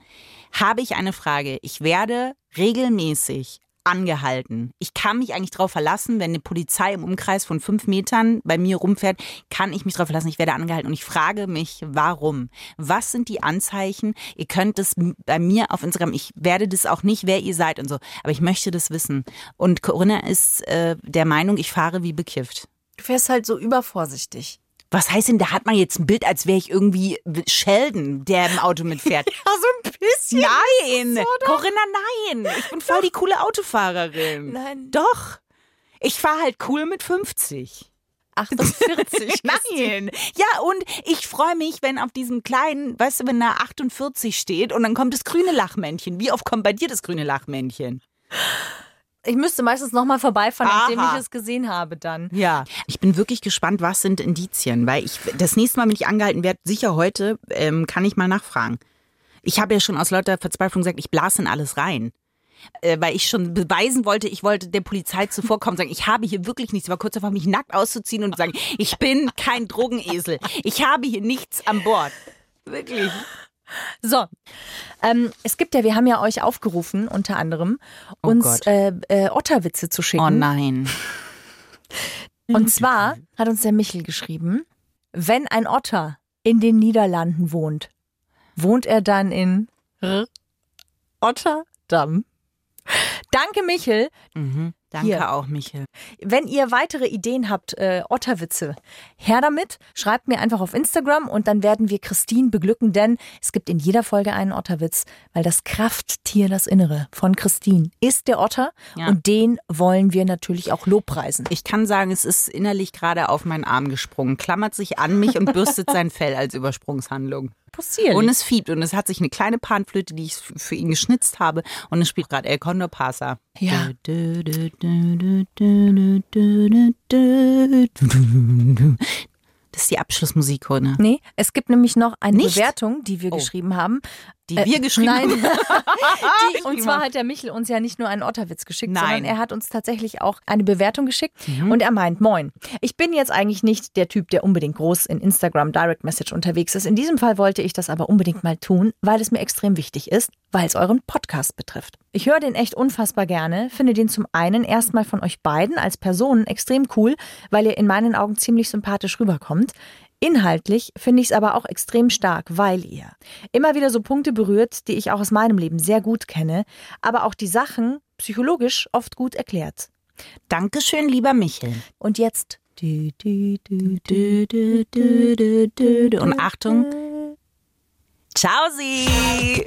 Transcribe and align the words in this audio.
Habe 0.53 0.81
ich 0.81 0.97
eine 0.97 1.13
Frage. 1.13 1.59
Ich 1.63 1.81
werde 1.81 2.33
regelmäßig 2.57 3.61
angehalten. 3.89 4.73
Ich 4.79 4.95
kann 4.95 5.19
mich 5.19 5.35
eigentlich 5.35 5.51
darauf 5.51 5.73
verlassen, 5.73 6.21
wenn 6.21 6.31
eine 6.31 6.41
Polizei 6.41 6.93
im 6.93 7.05
Umkreis 7.05 7.45
von 7.45 7.61
fünf 7.61 7.87
Metern 7.87 8.41
bei 8.45 8.59
mir 8.59 8.77
rumfährt, 8.77 9.21
kann 9.51 9.73
ich 9.73 9.85
mich 9.85 9.95
darauf 9.95 10.09
verlassen, 10.09 10.29
ich 10.29 10.39
werde 10.39 10.53
angehalten. 10.53 10.87
Und 10.87 10.93
ich 10.93 11.05
frage 11.05 11.47
mich, 11.47 11.81
warum? 11.87 12.51
Was 12.77 13.13
sind 13.13 13.29
die 13.29 13.43
Anzeichen? 13.43 14.15
Ihr 14.37 14.47
könnt 14.47 14.79
es 14.79 14.95
bei 15.27 15.39
mir 15.39 15.71
auf 15.71 15.83
Instagram, 15.83 16.13
ich 16.13 16.33
werde 16.35 16.69
das 16.69 16.87
auch 16.87 17.03
nicht, 17.03 17.27
wer 17.27 17.41
ihr 17.41 17.55
seid 17.55 17.79
und 17.79 17.89
so, 17.89 17.99
aber 18.23 18.33
ich 18.33 18.41
möchte 18.41 18.71
das 18.71 18.91
wissen. 18.91 19.25
Und 19.57 19.83
Corinna 19.83 20.21
ist 20.21 20.67
äh, 20.69 20.97
der 21.03 21.25
Meinung, 21.25 21.57
ich 21.57 21.73
fahre 21.73 22.03
wie 22.03 22.13
bekifft. 22.13 22.69
Du 22.97 23.05
fährst 23.05 23.29
halt 23.29 23.47
so 23.47 23.59
übervorsichtig. 23.59 24.61
Was 24.91 25.11
heißt 25.11 25.29
denn, 25.29 25.39
da 25.39 25.51
hat 25.51 25.67
man 25.67 25.75
jetzt 25.75 25.99
ein 25.99 26.07
Bild, 26.07 26.27
als 26.27 26.47
wäre 26.47 26.57
ich 26.57 26.71
irgendwie 26.71 27.19
Sheldon, 27.47 28.25
der 28.25 28.51
im 28.51 28.59
Auto 28.59 28.85
mitfährt. 28.85 29.29
Ja, 29.47 29.53
so 29.53 29.89
ein 29.89 29.93
bisschen. 30.01 30.41
Nein, 30.41 31.25
Corinna, 31.45 31.81
nein. 32.33 32.55
Ich 32.59 32.71
bin 32.71 32.81
voll 32.81 33.03
die 33.03 33.11
coole 33.11 33.41
Autofahrerin. 33.43 34.53
Nein. 34.53 34.91
Doch. 34.91 35.39
Ich 36.01 36.15
fahre 36.15 36.43
halt 36.43 36.57
cool 36.69 36.87
mit 36.87 37.03
50. 37.03 37.91
48. 38.39 39.43
Nein. 39.43 40.11
Ja, 40.37 40.61
und 40.63 40.85
ich 41.05 41.27
freue 41.27 41.57
mich, 41.57 41.83
wenn 41.83 41.99
auf 41.99 42.13
diesem 42.13 42.43
kleinen, 42.43 42.99
weißt 42.99 43.21
du, 43.21 43.27
wenn 43.27 43.41
da 43.41 43.53
48 43.53 44.39
steht 44.39 44.73
und 44.73 44.83
dann 44.83 44.95
kommt 44.95 45.13
das 45.13 45.25
grüne 45.25 45.53
Lachmännchen. 45.53 46.21
Wie 46.21 46.33
oft 46.33 46.45
kommt 46.45 46.63
bei 46.63 46.73
dir 46.73 46.89
das 46.89 47.03
grüne 47.03 47.25
Lachmännchen? 47.25 48.01
Ich 49.27 49.37
müsste 49.37 49.63
meistens 49.63 49.93
nochmal 49.93 50.19
vorbeifahren, 50.19 50.73
nachdem 50.73 50.99
Aha. 51.01 51.15
ich 51.15 51.21
es 51.21 51.31
gesehen 51.31 51.69
habe 51.69 51.97
dann. 51.97 52.31
Ja. 52.33 52.65
Ich 52.87 53.01
bin 53.01 53.17
wirklich 53.17 53.41
gespannt, 53.41 53.81
was 53.81 54.01
sind 54.01 54.21
Indizien, 54.21 54.87
weil 54.87 55.05
ich 55.05 55.19
das 55.37 55.57
nächste 55.57 55.79
Mal, 55.79 55.87
wenn 55.87 55.95
ich 55.95 56.07
angehalten 56.07 56.45
werde, 56.45 56.61
sicher 56.65 56.95
heute, 56.95 57.39
ähm, 57.51 57.87
kann 57.87 58.05
ich 58.05 58.17
mal 58.17 58.29
nachfragen. 58.29 58.79
Ich 59.43 59.61
habe 59.61 59.75
ja 59.75 59.81
schon 59.81 59.97
aus 59.97 60.11
lauter 60.11 60.39
Verzweiflung 60.39 60.83
gesagt, 60.83 60.99
ich 60.99 61.11
blase 61.11 61.43
in 61.43 61.49
alles 61.49 61.77
rein. 61.77 62.13
Äh, 62.81 62.99
weil 63.01 63.15
ich 63.15 63.29
schon 63.29 63.55
beweisen 63.55 64.05
wollte, 64.05 64.29
ich 64.29 64.43
wollte 64.43 64.69
der 64.69 64.81
Polizei 64.81 65.27
zuvorkommen 65.27 65.77
sagen, 65.77 65.91
ich 65.91 66.07
habe 66.07 66.27
hier 66.27 66.45
wirklich 66.45 66.73
nichts. 66.73 66.89
Ich 66.89 66.91
war 66.91 66.99
kurz 66.99 67.15
davor, 67.15 67.31
mich 67.31 67.47
nackt 67.47 67.73
auszuziehen 67.73 68.25
und 68.25 68.33
zu 68.33 68.39
sagen, 68.39 68.53
ich 68.79 68.99
bin 68.99 69.31
kein 69.37 69.69
Drogenesel. 69.69 70.39
Ich 70.65 70.85
habe 70.85 71.07
hier 71.07 71.21
nichts 71.21 71.67
an 71.67 71.83
Bord. 71.85 72.13
Wirklich. 72.65 73.11
So, 74.03 74.27
ähm, 75.03 75.31
es 75.43 75.57
gibt 75.57 75.75
ja, 75.75 75.85
wir 75.85 75.95
haben 75.95 76.07
ja 76.07 76.21
euch 76.21 76.43
aufgerufen, 76.43 77.09
unter 77.09 77.37
anderem, 77.37 77.79
Oh 78.23 78.29
uns 78.29 78.61
äh, 78.67 78.93
äh, 79.09 79.31
Otterwitze 79.31 79.89
zu 79.89 80.03
schicken. 80.03 80.25
Oh 80.25 80.31
nein. 80.31 80.89
Und 82.51 82.71
zwar 82.71 83.17
hat 83.37 83.49
uns 83.49 83.63
der 83.63 83.73
Michel 83.73 84.03
geschrieben, 84.03 84.65
wenn 85.13 85.47
ein 85.49 85.67
Otter 85.67 86.19
in 86.43 86.61
den 86.61 86.79
Niederlanden 86.79 87.53
wohnt, 87.53 87.91
wohnt 88.57 88.87
er 88.87 89.03
dann 89.03 89.33
in 89.33 89.69
R 90.01 90.27
Otterdam. 91.21 92.25
Danke, 93.33 93.63
Michel. 93.67 94.09
Mhm. 94.35 94.73
Danke 94.91 95.07
Hier. 95.09 95.33
auch, 95.33 95.47
Michael. 95.47 95.85
Wenn 96.23 96.47
ihr 96.47 96.71
weitere 96.71 97.07
Ideen 97.07 97.51
habt, 97.51 97.75
äh, 97.77 98.03
Otterwitze, 98.09 98.75
her 99.17 99.41
damit. 99.41 99.79
Schreibt 99.95 100.29
mir 100.29 100.39
einfach 100.39 100.61
auf 100.61 100.73
Instagram 100.75 101.29
und 101.29 101.47
dann 101.47 101.63
werden 101.63 101.91
wir 101.91 101.99
Christine 101.99 102.51
beglücken, 102.51 102.93
denn 102.93 103.19
es 103.43 103.53
gibt 103.53 103.69
in 103.69 103.79
jeder 103.79 104.03
Folge 104.03 104.33
einen 104.33 104.53
Otterwitz, 104.53 105.05
weil 105.35 105.43
das 105.43 105.65
Krafttier, 105.65 106.49
das 106.49 106.67
Innere 106.67 107.09
von 107.13 107.37
Christine 107.37 107.91
ist 108.01 108.29
der 108.29 108.39
Otter 108.41 108.71
Ja. 108.97 109.09
und 109.09 109.27
den 109.27 109.59
wollen 109.69 110.13
wir 110.13 110.25
natürlich 110.25 110.73
auch 110.73 110.87
lobpreisen. 110.87 111.45
Ich 111.51 111.65
kann 111.65 111.87
sagen, 111.87 112.11
es 112.11 112.25
ist 112.25 112.49
innerlich 112.49 112.93
gerade 112.93 113.29
auf 113.29 113.45
meinen 113.45 113.65
Arm 113.65 113.89
gesprungen, 113.89 114.37
klammert 114.37 114.75
sich 114.75 114.99
an 114.99 115.19
mich 115.21 115.37
und 115.39 115.53
bürstet 115.53 115.91
sein 115.91 116.11
Fell 116.11 116.35
als 116.35 116.55
Übersprungshandlung. 116.55 117.51
Possierlich. 117.79 118.17
Und 118.17 118.29
es 118.29 118.43
fiebt 118.43 118.71
und 118.71 118.83
es 118.83 118.93
hat 118.93 119.07
sich 119.07 119.21
eine 119.21 119.29
kleine 119.29 119.57
Panflöte, 119.57 120.13
die 120.13 120.25
ich 120.25 120.35
für 120.35 120.75
ihn 120.75 120.89
geschnitzt 120.91 121.39
habe 121.39 121.63
und 121.91 122.03
es 122.03 122.09
spielt 122.09 122.29
gerade 122.29 122.49
El 122.49 122.59
Condor 122.59 122.89
Pasa. 122.89 123.39
Ja. 123.61 123.91
Das 129.71 129.83
ist 129.83 129.91
die 129.93 129.99
Abschlussmusik, 129.99 130.63
Corona. 130.65 130.97
Nee, 130.99 131.21
es 131.37 131.53
gibt 131.53 131.69
nämlich 131.69 131.95
noch 131.95 132.15
eine 132.21 132.37
Nicht? 132.39 132.57
Bewertung, 132.57 133.05
die 133.05 133.21
wir 133.21 133.33
Oh. 133.33 133.37
geschrieben 133.37 133.77
haben. 133.77 134.01
Die 134.51 134.57
Äh, 134.57 134.65
wir 134.65 134.81
geschrieben 134.81 135.07
nein. 135.07 135.31
haben. 135.31 135.43
Die, 136.57 136.63
und 136.63 136.83
zwar 136.83 137.01
hat 137.01 137.15
der 137.15 137.25
Michel 137.25 137.51
uns 137.51 137.69
ja 137.69 137.81
nicht 137.81 137.99
nur 137.99 138.09
einen 138.09 138.23
Otterwitz 138.23 138.65
geschickt, 138.65 138.93
Nein. 138.93 139.03
sondern 139.05 139.25
er 139.25 139.39
hat 139.39 139.53
uns 139.53 139.69
tatsächlich 139.69 140.23
auch 140.23 140.41
eine 140.47 140.65
Bewertung 140.65 141.07
geschickt. 141.07 141.37
Mhm. 141.47 141.71
Und 141.71 141.83
er 141.83 141.91
meint, 141.91 142.21
moin, 142.21 142.53
ich 142.81 142.97
bin 142.97 143.13
jetzt 143.13 143.31
eigentlich 143.31 143.63
nicht 143.63 143.97
der 143.97 144.09
Typ, 144.09 144.31
der 144.31 144.45
unbedingt 144.45 144.77
groß 144.77 145.07
in 145.07 145.21
Instagram 145.21 145.73
Direct 145.73 146.05
Message 146.05 146.33
unterwegs 146.33 146.75
ist. 146.75 146.87
In 146.87 146.95
diesem 146.95 147.19
Fall 147.19 147.39
wollte 147.39 147.63
ich 147.63 147.73
das 147.73 147.91
aber 147.91 148.09
unbedingt 148.09 148.45
mal 148.45 148.57
tun, 148.57 148.93
weil 149.03 149.21
es 149.21 149.31
mir 149.31 149.41
extrem 149.41 149.77
wichtig 149.77 150.11
ist, 150.11 150.31
weil 150.51 150.67
es 150.67 150.75
euren 150.77 151.03
Podcast 151.07 151.57
betrifft. 151.57 151.99
Ich 152.13 152.27
höre 152.27 152.41
den 152.41 152.55
echt 152.55 152.75
unfassbar 152.75 153.27
gerne, 153.27 153.69
finde 153.71 153.93
den 153.93 154.09
zum 154.09 154.27
einen 154.33 154.65
erstmal 154.65 155.05
von 155.05 155.23
euch 155.23 155.41
beiden 155.43 155.77
als 155.79 155.97
Personen 155.97 156.47
extrem 156.47 156.87
cool, 156.97 157.17
weil 157.51 157.67
ihr 157.67 157.77
in 157.77 157.87
meinen 157.87 158.15
Augen 158.15 158.37
ziemlich 158.37 158.69
sympathisch 158.71 159.21
rüberkommt. 159.21 159.73
Inhaltlich 160.21 160.93
finde 160.97 161.23
ich 161.23 161.29
es 161.29 161.33
aber 161.33 161.55
auch 161.55 161.65
extrem 161.65 162.11
stark, 162.11 162.47
weil 162.51 162.85
ihr 162.85 163.13
immer 163.53 163.77
wieder 163.77 163.91
so 163.91 164.01
Punkte 164.01 164.33
berührt, 164.33 164.89
die 164.89 164.95
ich 164.95 165.13
auch 165.13 165.21
aus 165.21 165.31
meinem 165.31 165.59
Leben 165.59 165.79
sehr 165.79 166.01
gut 166.01 166.27
kenne, 166.27 166.65
aber 167.01 167.25
auch 167.25 167.35
die 167.35 167.47
Sachen 167.47 167.99
psychologisch 168.17 168.89
oft 168.93 169.15
gut 169.15 169.37
erklärt. 169.37 169.91
Dankeschön, 170.49 171.09
lieber 171.09 171.35
Michel. 171.35 171.73
Und 171.99 172.19
jetzt. 172.19 172.59
Und 176.21 176.41
Achtung. 176.41 176.87
Ciao, 178.35 178.71
Sie! 178.77 179.67